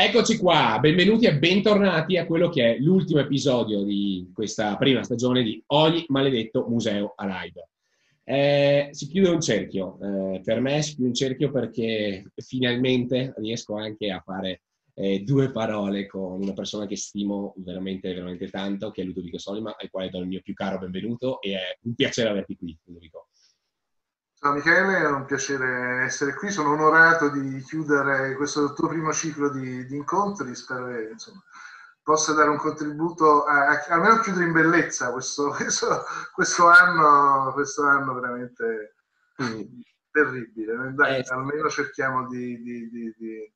[0.00, 5.42] Eccoci qua, benvenuti e bentornati a quello che è l'ultimo episodio di questa prima stagione
[5.42, 7.68] di Ogni maledetto museo a live.
[8.22, 13.74] Eh, si chiude un cerchio, eh, per me si chiude un cerchio perché finalmente riesco
[13.74, 14.62] anche a fare
[14.94, 19.74] eh, due parole con una persona che stimo veramente, veramente tanto, che è Ludovico Solima,
[19.76, 23.30] al quale do il mio più caro benvenuto e è un piacere averti qui, Ludovico.
[24.40, 29.50] Ciao Michele, è un piacere essere qui, sono onorato di chiudere questo tuo primo ciclo
[29.50, 31.42] di, di incontri, spero che insomma,
[32.04, 37.82] possa dare un contributo a, a, almeno chiudere in bellezza questo, questo, questo, anno, questo
[37.82, 38.94] anno veramente
[39.42, 39.80] mm.
[40.12, 40.92] terribile.
[40.94, 41.24] Dai, eh.
[41.30, 43.52] almeno cerchiamo di, di,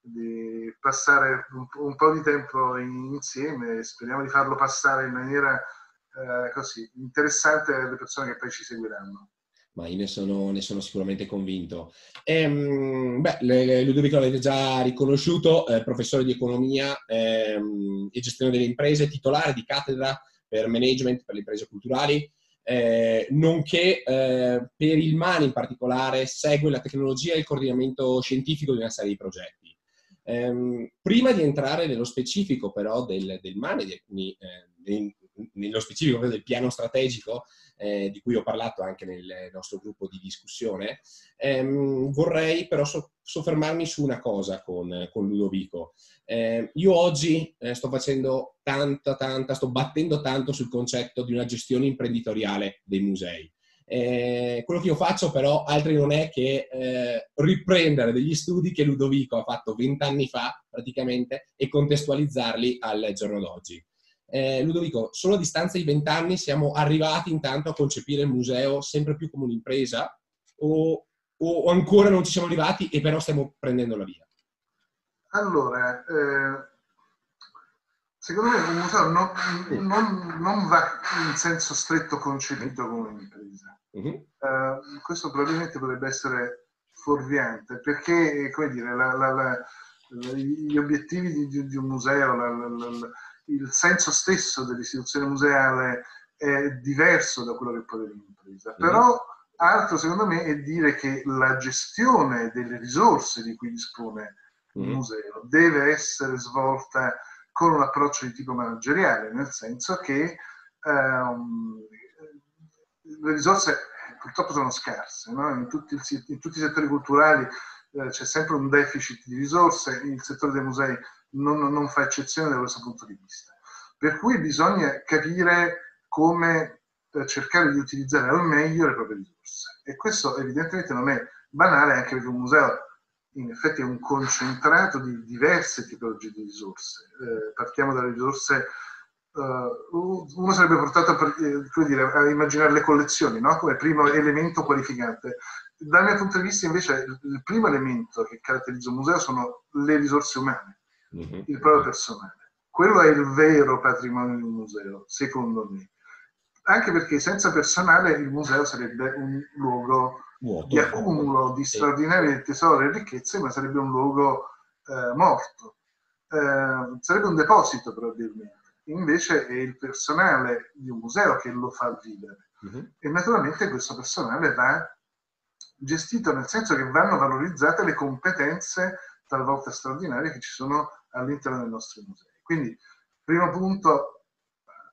[0.00, 5.54] di passare un, un, po' di tempo insieme e speriamo di farlo passare in maniera
[5.56, 9.31] eh, così interessante alle persone che poi ci seguiranno
[9.74, 11.92] ma io ne sono, ne sono sicuramente convinto.
[12.24, 19.08] Ehm, beh, Ludovico l'avete già riconosciuto, eh, professore di economia ehm, e gestione delle imprese,
[19.08, 22.30] titolare di cattedra per management per le imprese culturali,
[22.64, 28.72] eh, nonché eh, per il MANI in particolare segue la tecnologia e il coordinamento scientifico
[28.72, 29.76] di una serie di progetti.
[30.24, 34.68] Ehm, prima di entrare nello specifico però del, del MANI, di alcuni, eh,
[35.54, 37.44] nello specifico del piano strategico
[37.76, 41.00] eh, di cui ho parlato anche nel nostro gruppo di discussione,
[41.36, 45.94] ehm, vorrei però so- soffermarmi su una cosa con, con Ludovico.
[46.24, 51.44] Eh, io oggi eh, sto facendo tanta, tanta, sto battendo tanto sul concetto di una
[51.44, 53.52] gestione imprenditoriale dei musei.
[53.84, 58.84] Eh, quello che io faccio però altri non è che eh, riprendere degli studi che
[58.84, 63.84] Ludovico ha fatto vent'anni fa praticamente e contestualizzarli al giorno d'oggi.
[64.34, 69.14] Eh, Ludovico, solo a distanza di vent'anni siamo arrivati intanto a concepire il museo sempre
[69.14, 70.18] più come un'impresa
[70.60, 74.26] o, o, ancora non ci siamo arrivati e però stiamo prendendo la via?
[75.32, 76.68] Allora, eh,
[78.16, 79.30] secondo me un museo non,
[79.86, 80.82] non, non, va
[81.28, 83.78] in senso stretto concepito come un'impresa.
[83.90, 84.28] Uh-huh.
[84.38, 89.58] Eh, questo probabilmente potrebbe essere fuorviante perché, come dire, la, la, la,
[90.34, 92.34] gli obiettivi di, di un museo,
[93.46, 96.04] il senso stesso dell'istituzione museale
[96.36, 98.72] è diverso da quello che può avere un'impresa.
[98.72, 98.86] Mm.
[98.86, 99.20] Però
[99.56, 104.36] altro secondo me è dire che la gestione delle risorse di cui dispone
[104.74, 104.92] un mm.
[104.92, 107.16] museo deve essere svolta
[107.52, 110.38] con un approccio di tipo manageriale, nel senso che
[110.80, 111.86] ehm,
[113.02, 113.76] le risorse
[114.18, 115.50] purtroppo sono scarse, no?
[115.50, 117.46] in, tutti il, in, tutti i settori culturali
[117.92, 120.96] eh, c'è sempre un deficit di risorse, il settore dei musei
[121.32, 123.52] non, non fa eccezione da questo punto di vista.
[123.96, 126.82] Per cui bisogna capire come
[127.12, 129.80] eh, cercare di utilizzare al meglio le proprie risorse.
[129.84, 132.78] E questo evidentemente non è banale, anche perché un museo
[133.36, 137.04] in effetti è un concentrato di diverse tipologie di risorse.
[137.20, 138.66] Eh, partiamo dalle risorse,
[139.32, 143.56] uh, uno sarebbe portato per, eh, dire, a immaginare le collezioni no?
[143.56, 145.36] come primo elemento qualificante.
[145.76, 149.96] Dal mio punto di vista invece il primo elemento che caratterizza un museo sono le
[149.96, 150.81] risorse umane
[151.16, 151.42] mm-hmm.
[151.46, 152.36] il proprio personale.
[152.70, 155.90] Quello è il vero patrimonio di un museo, secondo me.
[156.64, 160.68] Anche perché senza personale il museo sarebbe un luogo Vuoto.
[160.68, 164.48] di accumulo di straordinari tesori e ricchezze, ma sarebbe un luogo
[164.86, 165.76] eh, morto.
[166.28, 168.60] Eh, sarebbe un deposito probabilmente.
[168.84, 172.48] Invece è il personale di un museo che lo fa vivere.
[172.64, 172.84] Mm-hmm.
[172.98, 174.96] E naturalmente questo personale va
[175.76, 181.68] gestito nel senso che vanno valorizzate le competenze talvolta straordinarie che ci sono all'interno dei
[181.68, 182.32] nostri musei.
[182.42, 182.76] Quindi,
[183.24, 184.24] primo punto,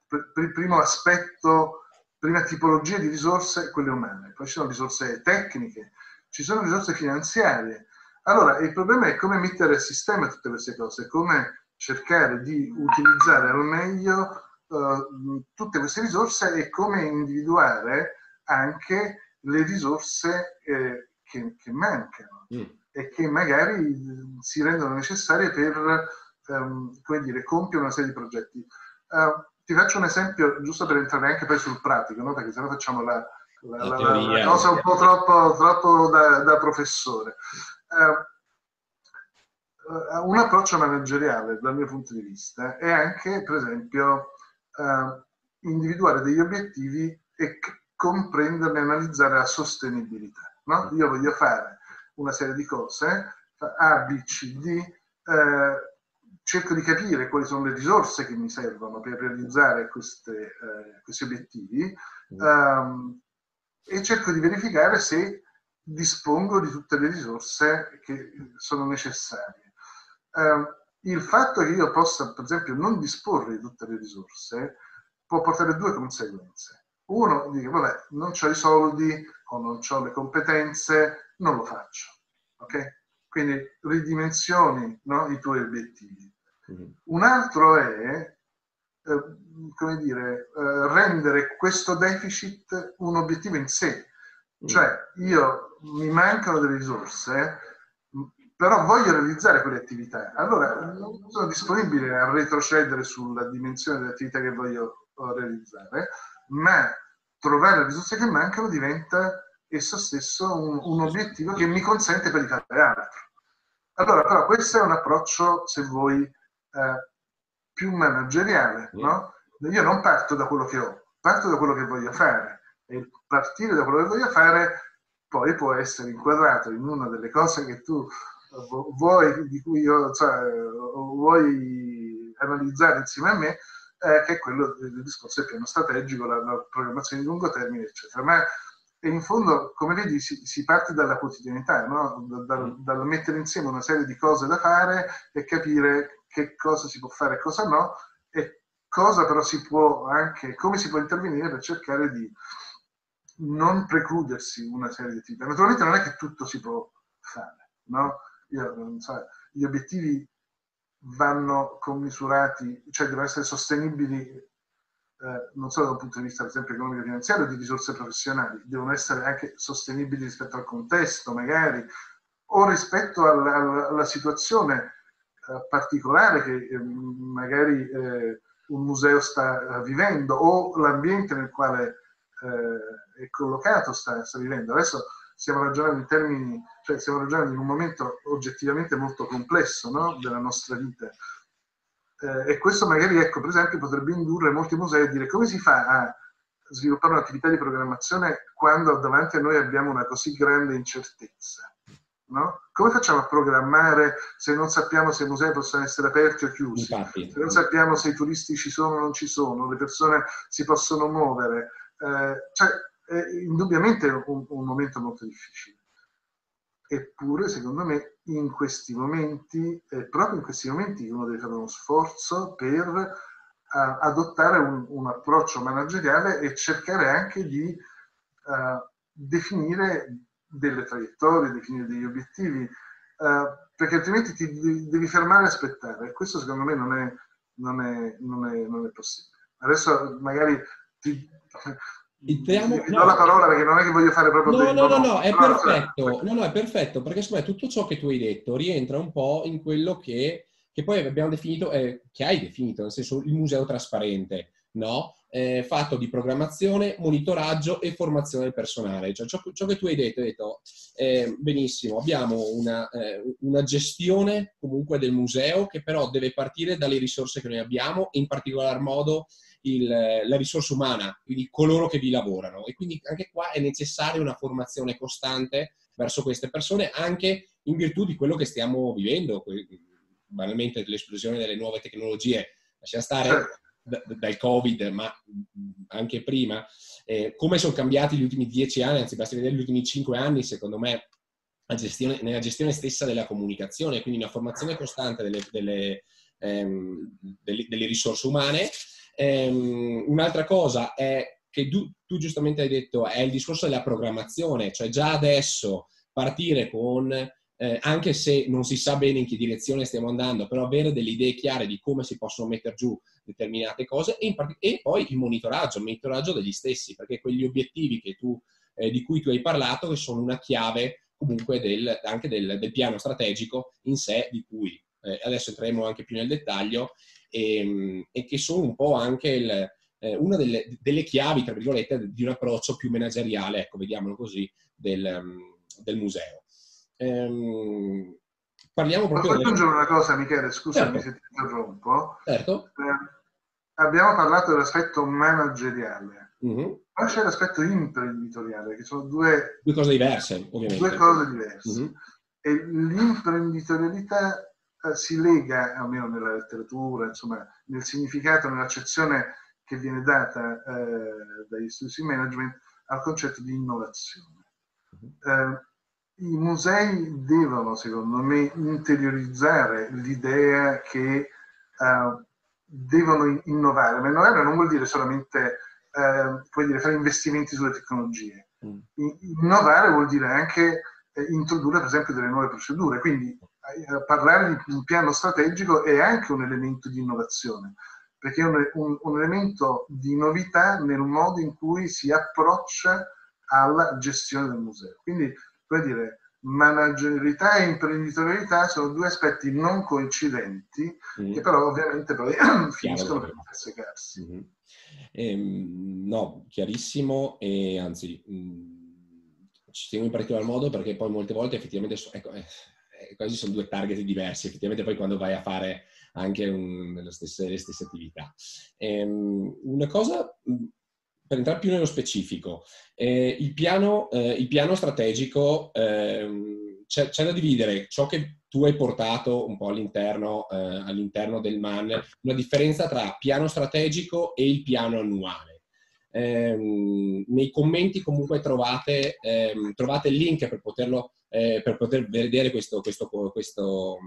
[0.08, 1.84] pr- primo aspetto,
[2.18, 4.34] prima tipologia di risorse, quelle umane.
[4.34, 5.92] Poi ci sono risorse tecniche,
[6.30, 7.88] ci sono risorse finanziarie.
[8.24, 13.50] Allora, il problema è come mettere a sistema tutte queste cose, come cercare di utilizzare
[13.50, 21.72] al meglio uh, tutte queste risorse e come individuare anche le risorse eh, che, che,
[21.72, 22.48] mancano.
[22.54, 26.08] Mm e che magari si rendono necessarie per
[26.48, 28.66] um, come dire, compiere una serie di progetti.
[29.10, 32.34] Uh, ti faccio un esempio giusto per entrare anche poi sul pratico, no?
[32.34, 33.24] perché sennò facciamo la,
[33.62, 37.36] la, la, la cosa un po' troppo, troppo da, da professore.
[37.90, 38.28] Uh,
[40.24, 44.34] un approccio manageriale dal mio punto di vista è anche, per esempio,
[45.62, 47.60] individuare degli obiettivi e
[47.96, 50.54] comprenderne e analizzare la sostenibilità.
[50.66, 50.92] No?
[50.94, 51.79] Io voglio fare
[52.20, 53.34] una serie di cose,
[53.78, 55.90] A, B, C, D, eh,
[56.44, 61.24] cerco di capire quali sono le risorse che mi servono per realizzare queste, eh, questi
[61.24, 61.96] obiettivi
[62.34, 62.40] mm.
[62.40, 63.22] um,
[63.84, 65.44] e cerco di verificare se
[65.82, 69.74] dispongo di tutte le risorse che sono necessarie.
[70.34, 70.68] Um,
[71.04, 74.78] il fatto che io possa, per esempio, non disporre di tutte le risorse
[75.26, 76.88] può portare due conseguenze.
[77.06, 82.10] Uno, dice, vabbè, non ho i soldi o non ho le competenze, non lo faccio.
[82.58, 82.98] Ok?
[83.28, 86.34] Quindi ridimensioni no, i tuoi obiettivi.
[86.72, 86.90] Mm-hmm.
[87.06, 88.38] Un altro è,
[89.04, 89.24] eh,
[89.76, 94.08] come dire, eh, rendere questo deficit un obiettivo in sé.
[94.64, 94.68] Mm.
[94.68, 97.60] Cioè, io mi mancano delle risorse,
[98.56, 100.34] però voglio realizzare quelle attività.
[100.36, 106.10] Allora non sono disponibile a retrocedere sulla dimensione delle attività che voglio realizzare,
[106.50, 106.90] ma
[107.38, 109.44] trovare le risorse che mancano diventa
[109.78, 113.20] esso stesso un, un obiettivo che mi consente poi di fare altro.
[113.94, 117.10] Allora, però questo è un approccio, se vuoi, eh,
[117.74, 119.34] più manageriale, no?
[119.60, 123.76] Io non parto da quello che ho, parto da quello che voglio fare e partire
[123.76, 124.90] da quello che voglio fare
[125.28, 128.08] poi può essere inquadrato in una delle cose che tu
[128.98, 130.42] vuoi, di cui io, cioè,
[130.94, 133.48] vuoi analizzare insieme a me,
[134.00, 137.84] eh, che è quello del discorso del piano strategico, la, la, programmazione di lungo termine,
[137.84, 138.24] eccetera.
[138.24, 138.44] Ma
[139.02, 142.26] in fondo, come vedi, si, si parte dalla quotidianità, no?
[142.28, 142.84] da, da, mm.
[142.84, 147.10] dal mettere insieme una serie di cose da fare e capire che cosa si può
[147.10, 147.96] fare e cosa no,
[148.30, 152.32] e cosa però si può anche, come si può intervenire per cercare di
[153.42, 155.46] non precludersi una serie di attività.
[155.46, 158.20] Naturalmente non è che tutto si può fare, no?
[158.50, 160.28] io, so, gli obiettivi
[161.16, 164.49] vanno commisurati, cioè devono essere sostenibili
[165.22, 168.62] eh, non solo da un punto di vista, per esempio, economico finanziario, di risorse professionali,
[168.66, 171.84] devono essere anche sostenibili rispetto al contesto, magari,
[172.52, 174.76] o rispetto alla, alla, alla situazione
[175.50, 181.96] eh, particolare che eh, magari eh, un museo sta vivendo o l'ambiente nel quale
[182.44, 184.74] eh, è collocato sta, sta vivendo.
[184.74, 185.06] Adesso
[185.36, 190.18] stiamo ragionando in termini, cioè stiamo ragionando in un momento oggettivamente molto complesso no?
[190.22, 191.10] della nostra vita.
[192.22, 195.58] Eh, e questo magari, ecco, per esempio, potrebbe indurre molti musei a dire come si
[195.58, 196.16] fa a
[196.70, 201.64] sviluppare un'attività di programmazione quando davanti a noi abbiamo una così grande incertezza.
[202.32, 202.62] No?
[202.72, 206.94] Come facciamo a programmare se non sappiamo se i musei possono essere aperti o chiusi,
[206.94, 207.32] Infatti.
[207.32, 210.64] se non sappiamo se i turisti ci sono o non ci sono, le persone si
[210.64, 211.72] possono muovere?
[211.98, 212.70] Eh, cioè,
[213.08, 215.79] è indubbiamente un, un momento molto difficile.
[216.92, 221.68] Eppure, secondo me, in questi momenti, eh, proprio in questi momenti, uno deve fare uno
[221.68, 227.78] sforzo per uh, adottare un, un, approccio manageriale e cercare anche di
[228.46, 233.46] uh, definire delle traiettorie, definire degli obiettivi, uh,
[233.76, 236.12] perché altrimenti ti devi fermare e aspettare.
[236.12, 237.14] Questo, secondo me, non è,
[237.58, 239.38] non è, non è, non è possibile.
[239.60, 240.60] Adesso magari
[241.00, 241.30] ti,
[242.26, 244.58] Entriamo, no, do la parola perché non è che voglio fare proprio...
[244.58, 246.22] No, no, no, no, è perfetto.
[246.22, 249.12] No, no, è perfetto, perché secondo me tutto ciò che tu hai detto rientra un
[249.12, 253.34] po' in quello che, che poi abbiamo definito, eh, che hai definito, nel senso il
[253.34, 255.16] museo trasparente, no?
[255.30, 259.14] Eh, fatto di programmazione, monitoraggio e formazione del personale.
[259.14, 260.62] Cioè, ciò, ciò che tu hai detto, hai detto
[260.96, 266.98] eh, benissimo, abbiamo una, eh, una, gestione comunque del museo che però deve partire dalle
[266.98, 269.28] risorse che noi abbiamo, in particolar modo
[269.62, 272.66] il, la risorsa umana, quindi coloro che vi lavorano.
[272.66, 278.06] E quindi anche qua è necessaria una formazione costante verso queste persone, anche in virtù
[278.06, 279.44] di quello che stiamo vivendo,
[280.26, 283.60] banalmente l'esplosione delle nuove tecnologie, lascia stare certo.
[283.82, 285.12] da, dal Covid, ma
[285.88, 286.66] anche prima,
[287.06, 290.44] eh, come sono cambiati gli ultimi dieci anni, anzi basta vedere gli ultimi cinque anni,
[290.44, 291.10] secondo me,
[291.76, 296.04] gestione, nella gestione stessa della comunicazione, quindi una formazione costante delle, delle,
[296.40, 298.70] ehm, delle, delle risorse umane
[299.22, 304.72] Ehm, un'altra cosa è che tu, tu, giustamente hai detto è il discorso della programmazione,
[304.72, 309.84] cioè già adesso partire con, eh, anche se non si sa bene in che direzione
[309.84, 314.18] stiamo andando, però avere delle idee chiare di come si possono mettere giù determinate cose
[314.18, 318.42] e, part- e poi il monitoraggio, il monitoraggio degli stessi, perché quegli obiettivi tu,
[318.76, 322.72] eh, di cui tu hai parlato che sono una chiave comunque del, anche del, del,
[322.72, 326.92] piano strategico in sé di cui eh, adesso entreremo anche più nel dettaglio
[327.30, 331.54] e, ehm, e che sono un po' anche il, eh, una delle, delle, chiavi, tra
[331.54, 335.40] virgolette, di un approccio più manageriale, ecco, vediamolo così, del, mm,
[335.84, 336.44] del museo.
[336.98, 338.18] Ehm,
[338.74, 339.34] parliamo proprio...
[339.34, 340.52] Posso aggiungere una cosa, Michele?
[340.52, 341.02] Scusami certo.
[341.02, 342.18] se ti interrompo.
[342.24, 342.66] Certo.
[342.66, 343.18] Eh,
[343.76, 346.36] abbiamo parlato dell'aspetto manageriale.
[346.46, 346.72] Mm-hmm.
[346.94, 350.78] Poi c'è l'aspetto imprenditoriale, che sono due, due cose diverse, ovviamente.
[350.78, 351.82] Due cose diverse.
[351.82, 351.92] Mm-hmm.
[352.42, 354.49] E l'imprenditorialità
[354.84, 361.70] eh, si lega, almeno nella letteratura, insomma, nel significato, nell'accezione che viene data eh, dagli
[361.70, 364.46] studi di management al concetto di innovazione.
[365.00, 365.32] Uh-huh.
[365.32, 365.68] Eh,
[366.22, 371.30] i musei devono, secondo me, interiorizzare l'idea che
[371.78, 372.22] uh,
[372.66, 374.02] devono innovare.
[374.02, 375.60] Ma innovare non vuol dire solamente
[376.66, 378.50] dire, fare investimenti sulle tecnologie.
[378.66, 378.80] Mm.
[379.42, 380.82] Innovare vuol dire anche
[381.14, 383.00] eh, introdurre, per esempio, delle nuove procedure.
[383.00, 383.59] Quindi eh,
[384.06, 387.74] parlare di un piano strategico è anche un elemento di innovazione,
[388.18, 393.06] perché è un, un, un elemento di novità nel modo in cui si approccia
[393.48, 394.96] alla gestione del museo.
[395.04, 395.34] Quindi
[395.70, 401.34] come dire, managerialità e imprenditorialità sono due aspetti non coincidenti mm.
[401.34, 402.34] che però ovviamente poi
[402.72, 404.26] finiscono per intersecarsi.
[404.26, 404.42] Mm-hmm.
[405.12, 408.80] Ehm, no, chiarissimo e anzi mh, mm,
[409.72, 412.46] ci tengo in particolar modo perché poi molte volte effettivamente so, ecco, eh, eh,
[413.16, 417.48] quasi sono due target diversi, effettivamente poi quando vai a fare anche un, le, stesse,
[417.48, 418.34] le, stesse, attività.
[418.78, 420.66] Ehm, una cosa mm,
[421.30, 422.64] per entrare più nello specifico,
[422.96, 426.28] eh, il, piano, eh, il, piano, strategico eh,
[426.88, 431.60] c'è, c'è, da dividere ciò che tu hai portato un po' all'interno, eh, all'interno, del
[431.60, 435.62] MAN, una differenza tra piano strategico e il piano annuale.
[436.12, 442.52] Ehm, nei commenti comunque trovate, ehm, trovate il link per, poterlo, eh, per poter vedere
[442.52, 443.98] questo, questo, questo,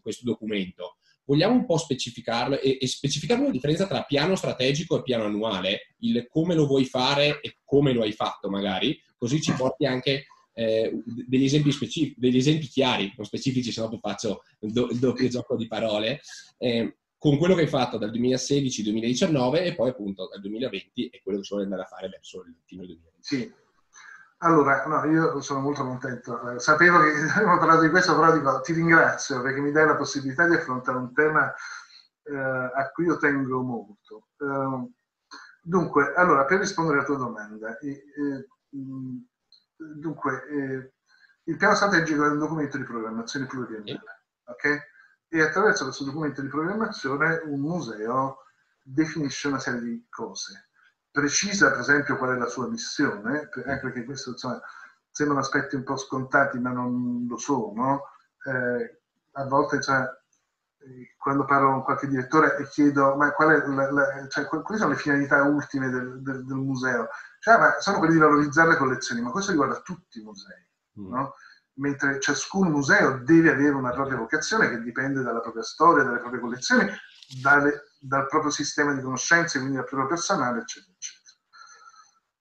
[0.00, 0.96] questo documento.
[1.24, 5.94] Vogliamo un po' specificarlo e, e specificare la differenza tra piano strategico e piano annuale,
[6.00, 10.26] il come lo vuoi fare e come lo hai fatto magari, così ci porti anche
[10.52, 10.92] eh,
[11.26, 15.56] degli, esempi specifici, degli esempi chiari, non specifici, se no poi faccio il doppio gioco
[15.56, 16.20] di parole,
[16.58, 21.38] eh, con quello che hai fatto dal 2016-2019 e poi appunto dal 2020 e quello
[21.38, 23.18] che si vuole andare a fare verso il fine 2020.
[23.20, 23.50] Sì,
[24.44, 26.50] allora, no, io sono molto contento.
[26.50, 29.96] Eh, sapevo che avremmo parlato di questo, però dico, ti ringrazio perché mi dai la
[29.96, 31.52] possibilità di affrontare un tema
[32.24, 34.28] eh, a cui io tengo molto.
[34.36, 34.90] Uh,
[35.62, 38.48] dunque, allora, per rispondere alla tua domanda, eh,
[39.76, 40.92] dunque, eh,
[41.44, 44.92] il piano strategico è un documento di programmazione pluriennale, ok?
[45.28, 48.44] E attraverso questo documento di programmazione un museo
[48.82, 50.68] definisce una serie di cose
[51.14, 54.60] precisa per esempio qual è la sua missione, anche perché questo insomma,
[55.12, 58.08] sembrano aspetti un po' scontati ma non lo sono,
[58.44, 60.02] eh, a volte cioè,
[61.16, 65.44] quando parlo con qualche direttore e chiedo ma la, la, cioè, quali sono le finalità
[65.44, 67.06] ultime del, del, del museo?
[67.38, 70.66] Cioè, ma sono quelli di valorizzare le collezioni, ma questo riguarda tutti i musei,
[70.98, 71.10] mm.
[71.10, 71.34] no?
[71.74, 76.40] mentre ciascun museo deve avere una propria vocazione che dipende dalla propria storia, dalle proprie
[76.40, 76.90] collezioni,
[77.40, 80.93] dalle, dal proprio sistema di conoscenze, quindi dal proprio personale, eccetera.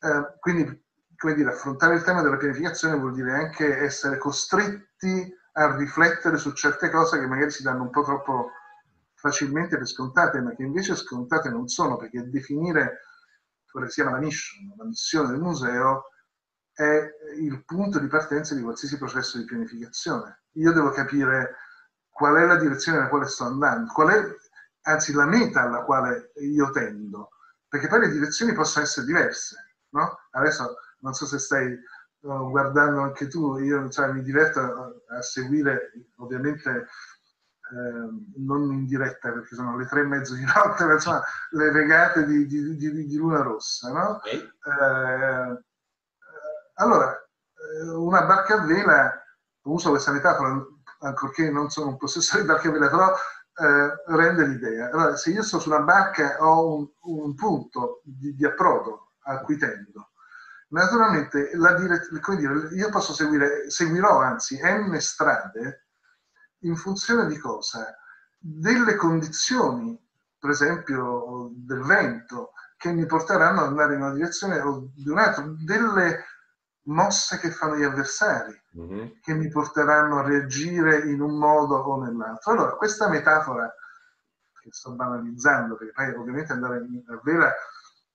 [0.03, 0.83] Eh, quindi,
[1.15, 6.51] come dire, affrontare il tema della pianificazione vuol dire anche essere costretti a riflettere su
[6.51, 8.51] certe cose che magari si danno un po' troppo
[9.15, 12.99] facilmente per scontate, ma che invece scontate non sono, perché definire
[13.71, 16.09] quella che si chiama la mission, la missione del museo,
[16.73, 17.07] è
[17.39, 20.43] il punto di partenza di qualsiasi processo di pianificazione.
[20.53, 21.55] Io devo capire
[22.09, 24.35] qual è la direzione nella quale sto andando, qual è
[24.81, 27.29] anzi la meta alla quale io tendo,
[27.69, 29.62] perché poi le direzioni possono essere diverse.
[29.93, 30.19] No?
[30.31, 31.77] Adesso non so se stai
[32.21, 36.87] uh, guardando anche tu, io cioè, mi diverto a, a seguire ovviamente
[37.73, 41.71] eh, non in diretta perché sono le tre e mezzo di notte, ma insomma le
[41.71, 43.91] regate di, di, di, di Luna Rossa.
[43.91, 44.09] No?
[44.17, 44.37] Okay.
[44.37, 45.63] Eh,
[46.75, 49.23] allora, eh, una barca a vela,
[49.63, 50.63] uso questa metafora,
[50.99, 53.13] ancorché non sono un possessore di barca a vela, però
[53.55, 54.89] eh, rende l'idea.
[54.89, 59.57] Allora, se io sto sulla barca ho un, un punto di, di, approdo a cui
[59.57, 60.11] tendo.
[60.69, 62.01] Naturalmente dire,
[62.37, 65.85] dire, io posso seguire, seguirò anzi n strade
[66.59, 67.95] in funzione di cosa?
[68.37, 69.99] Delle condizioni,
[70.39, 75.45] per esempio del vento, che mi porteranno ad andare in una direzione o di un'altra,
[75.63, 76.25] delle
[76.85, 79.07] mosse che fanno gli avversari, mm-hmm.
[79.21, 82.51] che mi porteranno a reagire in un modo o nell'altro.
[82.51, 83.73] Allora, questa metafora,
[84.59, 87.53] che sto banalizzando, perché poi ovviamente andare a vera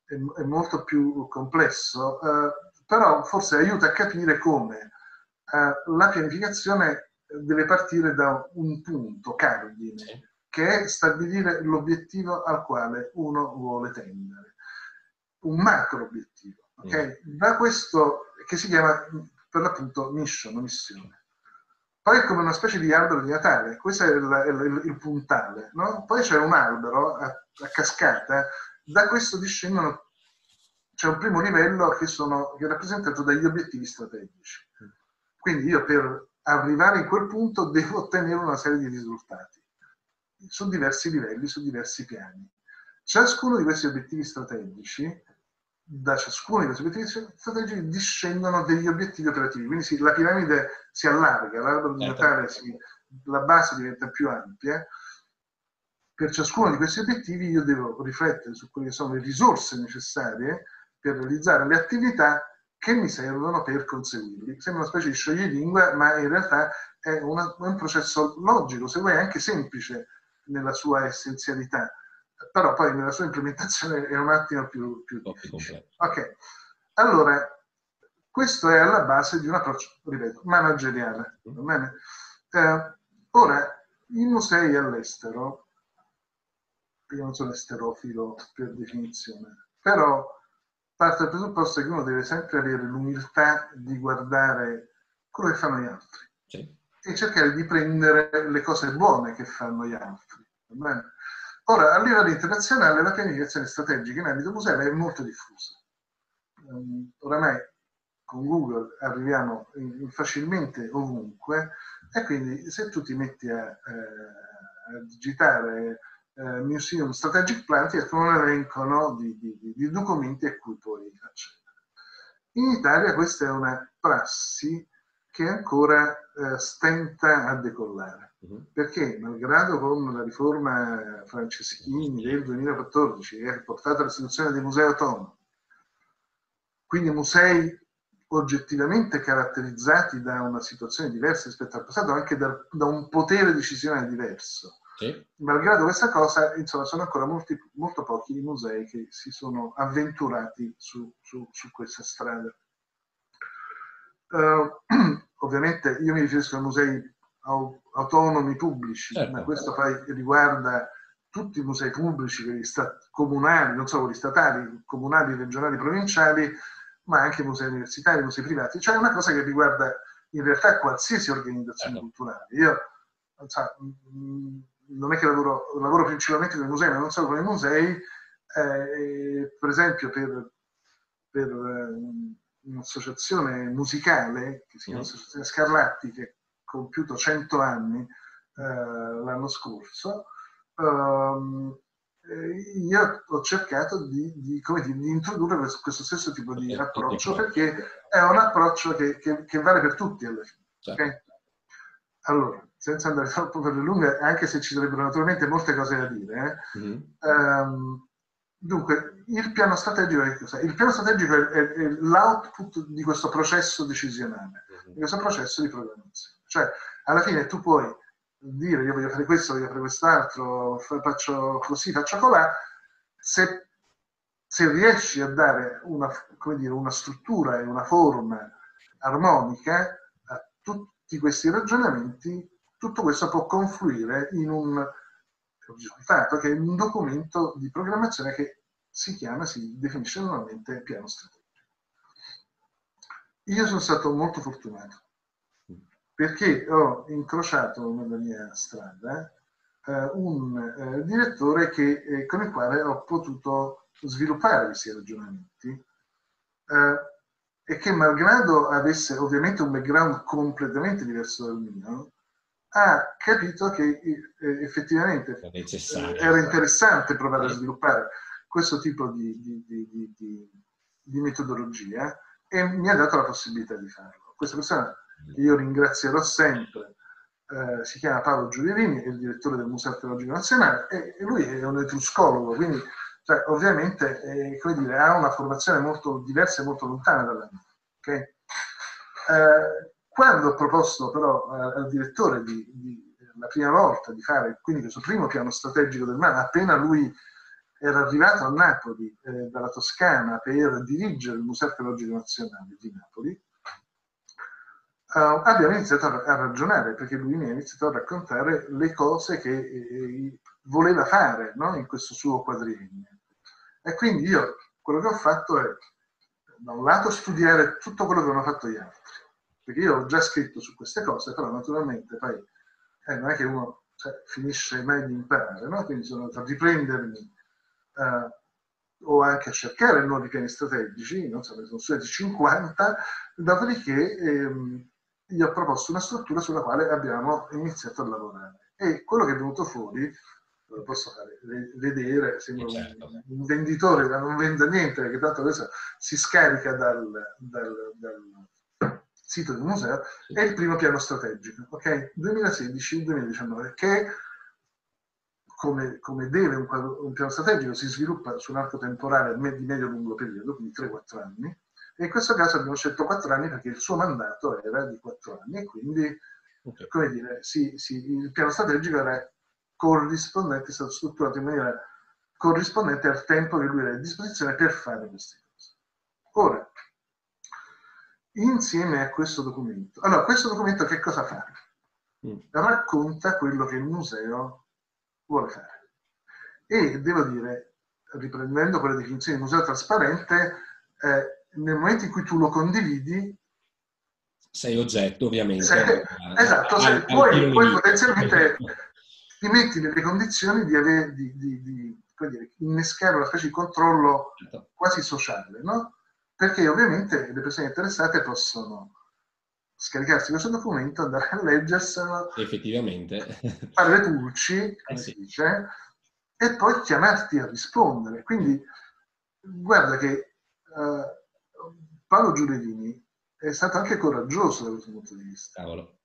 [0.09, 2.53] è, molto più complesso, eh,
[2.87, 9.99] però forse aiuta a capire come eh, la pianificazione deve partire da un punto cardine,
[9.99, 10.21] sì.
[10.49, 14.55] che è stabilire l'obiettivo al quale uno vuole tendere,
[15.41, 16.63] un macro obiettivo.
[16.77, 17.21] Okay?
[17.29, 17.37] Mm.
[17.37, 19.05] Da questo che si chiama
[19.51, 21.17] per l'appunto mission, missione.
[22.01, 25.69] Poi è come una specie di albero di Natale, questo è il, il, il puntale,
[25.75, 26.05] no?
[26.07, 28.47] Poi c'è un albero a, a, cascata,
[28.91, 30.07] da questo discendono,
[30.95, 34.67] c'è un primo livello che, sono, che è rappresentato dagli obiettivi strategici.
[35.39, 39.63] Quindi io per arrivare in quel punto devo ottenere una serie di risultati
[40.49, 42.49] su diversi livelli, su diversi piani.
[43.03, 45.23] Ciascuno di questi obiettivi strategici
[45.91, 51.07] da ciascuno di questi obiettivi strategici discendono degli obiettivi operativi, quindi sì, la piramide si
[51.07, 52.07] allarga, l'albero di.
[52.07, 52.77] Natale si,
[53.25, 54.87] la base diventa più ampia.
[56.19, 60.65] Per ciascuno di questi obiettivi io devo riflettere su quelle che sono le risorse necessarie
[60.99, 62.43] per realizzare le attività
[62.77, 64.61] che mi servono per conseguirli.
[64.61, 69.17] Sembra una specie di scioglilingua, ma in realtà è, una, un processo logico, se vuoi
[69.17, 70.09] anche semplice
[70.47, 71.89] nella sua essenzialità,
[72.51, 75.87] però poi nella sua implementazione è un attimo più, più difficile.
[75.99, 76.35] Ok,
[76.95, 77.49] allora
[78.29, 81.39] questo è alla base di un approccio, ripeto, manageriale.
[82.51, 82.97] Eh,
[83.31, 85.68] ora, i musei all'estero,
[87.11, 90.27] io non sono esterofilo per definizione, però
[90.95, 94.95] parte dal presupposto che uno deve sempre avere l'umiltà di guardare
[95.31, 96.77] quello che fanno gli altri sì.
[97.03, 100.45] e cercare di prendere le cose buone che fanno gli altri.
[101.65, 105.77] Ora, a livello internazionale la pianificazione strategica in ambito museale è molto diffusa.
[106.67, 107.57] Um, oramai
[108.25, 109.71] con Google arriviamo
[110.11, 111.71] facilmente ovunque
[112.13, 116.01] e quindi se tu ti metti a, eh, a digitare
[116.39, 120.77] eh, Museum Strategic Plan ti escono un elenco no, di, di, di, documenti a cui
[120.77, 121.57] puoi accedere.
[122.53, 124.87] In Italia questa è una prassi
[125.31, 128.67] che ancora eh, stenta a decollare, uh-huh.
[128.73, 135.37] perché malgrado con la riforma Franceschini del 2014 che ha portato all'istituzione dei musei autonomi,
[136.87, 137.87] quindi musei
[138.29, 144.09] oggettivamente caratterizzati da una situazione diversa rispetto al passato, anche da, da un potere decisionale
[144.09, 145.27] diverso, sì.
[145.37, 150.75] Malgrado questa cosa, insomma, sono ancora molti, molto pochi i musei che si sono avventurati
[150.77, 152.53] su, su, su questa strada.
[154.31, 154.69] Uh,
[155.47, 157.01] ovviamente io mi riferisco a musei
[157.95, 159.31] autonomi pubblici, certo.
[159.31, 160.91] ma questo poi riguarda
[161.31, 162.63] tutti i musei pubblici, quelli
[163.13, 166.51] comunali, non solo quelli statali, comunali, regionali, provinciali,
[167.05, 168.81] ma anche musei universitari, musei privati.
[168.81, 169.95] Cioè è una cosa che riguarda
[170.31, 172.01] in realtà qualsiasi organizzazione certo.
[172.01, 172.47] culturale.
[172.51, 172.77] Io,
[173.47, 173.77] so,
[174.89, 177.91] non è che lavoro, lavoro principalmente con i musei, ma non solo con i musei,
[177.91, 180.53] eh, per esempio per,
[181.31, 185.03] per eh, un'associazione musicale che si chiama mm.
[185.03, 186.33] Associazione Scarlatti, che ha
[186.65, 190.27] compiuto 100 anni eh, l'anno scorso,
[190.77, 191.79] ehm,
[192.31, 197.75] eh, io ho cercato di, di, dire, di introdurre questo, stesso tipo di approccio perché
[198.09, 200.67] è un approccio che, che, che vale per tutti alla fine.
[200.79, 201.03] Certo.
[201.03, 201.23] Okay?
[202.23, 206.07] Allora, senza andare troppo per le lunghe, anche se ci sarebbero naturalmente molte cose da
[206.07, 206.61] dire.
[206.79, 207.01] Mm-hmm.
[207.21, 208.09] Um,
[208.57, 210.61] dunque, il piano strategico è cosa?
[210.61, 214.93] Il piano strategico è, è, è l'output di questo processo decisionale, mm-hmm.
[214.93, 216.37] di questo processo di programmazione.
[216.47, 216.71] Cioè,
[217.05, 217.93] alla fine tu puoi
[218.39, 222.53] dire io voglio fare questo, voglio fare quest'altro, faccio così, faccio colà,
[223.19, 223.71] se,
[224.47, 226.09] se riesci a dare una,
[226.57, 228.39] dire, una struttura e una forma
[229.01, 234.87] armonica a tutti questi ragionamenti, tutto questo può confluire in un
[235.77, 241.47] risultato che è un documento di programmazione che si chiama, si definisce normalmente piano strategico.
[243.45, 245.03] Io sono stato molto fortunato
[246.15, 249.33] perché ho incrociato nella mia strada
[249.87, 256.97] eh, un eh, direttore che, eh, con il quale ho potuto sviluppare questi ragionamenti eh,
[257.65, 262.13] e che malgrado avesse ovviamente un background completamente diverso dal mio,
[262.71, 265.41] ha capito che eh, effettivamente
[266.19, 268.09] era interessante provare a sviluppare
[268.47, 270.51] questo tipo di, di, di,
[271.03, 274.35] di, metodologia e mi ha dato la possibilità di farlo.
[274.37, 274.95] Questa persona
[275.35, 276.97] che io ringrazierò sempre
[277.51, 281.43] eh, si chiama Paolo Giulierini, è il direttore del Museo Archeologico Nazionale e, e lui
[281.45, 282.79] è un etruscologo, quindi
[283.23, 287.63] cioè, ovviamente eh, dire, ha una formazione molto diversa e molto lontana dalla mia.
[287.99, 288.35] Okay?
[289.29, 294.59] Eh, quando ho proposto però eh, al direttore di, di, la prima volta di fare
[294.61, 297.15] quindi questo primo piano strategico del mare, appena lui
[297.79, 303.43] era arrivato a Napoli eh, dalla Toscana per dirigere il Museo Archeologico Nazionale di Napoli,
[305.11, 309.39] Uh, abbiamo iniziato a, a, ragionare perché lui mi ha iniziato a raccontare le cose
[309.39, 311.75] che eh, voleva fare no?
[311.77, 313.09] in questo suo quadriennio.
[313.81, 315.65] E quindi io quello che ho fatto è,
[316.59, 319.01] da un lato, studiare tutto quello che hanno fatto gli altri,
[319.69, 322.43] perché io ho già scritto su queste cose, però naturalmente poi
[323.07, 325.85] eh, non è che uno cioè, finisce mai di imparare, no?
[325.85, 331.55] quindi sono andato a riprendermi eh, o anche a cercare nuovi piani strategici, non so,
[331.55, 332.97] ne sono stati 50,
[333.37, 334.89] dopodiché ehm,
[335.27, 338.73] gli ho proposto una struttura sulla quale abbiamo iniziato a lavorare.
[338.75, 340.11] E quello che è venuto fuori
[340.69, 341.41] lo posso fare
[341.75, 343.05] vedere, sembra certo.
[343.05, 348.49] un, un, venditore ma non vende niente perché tanto questo si scarica dal, dal, dal
[349.29, 350.01] sito del museo,
[350.33, 352.15] è il primo piano strategico, ok?
[352.17, 354.07] 2016-2019, che
[355.55, 360.15] come, come deve un, un, piano strategico si sviluppa su un arco temporale di medio-lungo
[360.15, 361.61] periodo, quindi 3-4 anni,
[361.97, 365.41] e in questo caso abbiamo scelto 4 anni perché il suo mandato era di 4
[365.41, 366.19] anni e quindi,
[366.63, 366.89] okay.
[366.89, 369.31] come dire, sì, sì, il piano strategico era
[369.77, 371.79] corrispondente, è stato strutturato in maniera
[372.35, 375.77] corrispondente al tempo che lui era a disposizione per fare queste cose.
[376.33, 376.68] Ora,
[378.43, 381.45] insieme a questo documento, allora questo documento che cosa fa?
[382.27, 382.39] Mm.
[382.51, 384.67] Racconta quello che il museo
[385.27, 385.91] vuole fare.
[386.67, 387.77] E devo dire,
[388.13, 390.55] riprendendo quella definizione di museo trasparente,
[391.01, 393.37] eh, nel momento in cui tu lo condividi,
[394.51, 395.63] sei oggetto ovviamente.
[395.63, 396.03] Sei,
[396.37, 398.57] esatto, al, sei, puoi, puoi potenzialmente
[399.39, 404.35] ti metti nelle condizioni di, avere, di, di, di dire, innescare una specie di controllo
[404.37, 404.71] certo.
[404.75, 405.98] quasi sociale, no?
[406.39, 408.93] Perché ovviamente le persone interessate possono
[409.75, 413.19] scaricarsi questo documento, andare a leggerselo, effettivamente,
[413.73, 415.11] fare le pulci, come eh sì.
[415.11, 415.69] si dice,
[416.37, 418.23] e poi chiamarti a rispondere.
[418.23, 418.63] Quindi
[419.41, 420.37] guarda che
[420.77, 421.03] uh,
[422.07, 423.05] Paolo Giuliani
[423.37, 425.61] è stato anche coraggioso da questo punto di vista.
[425.61, 426.03] Cavolo.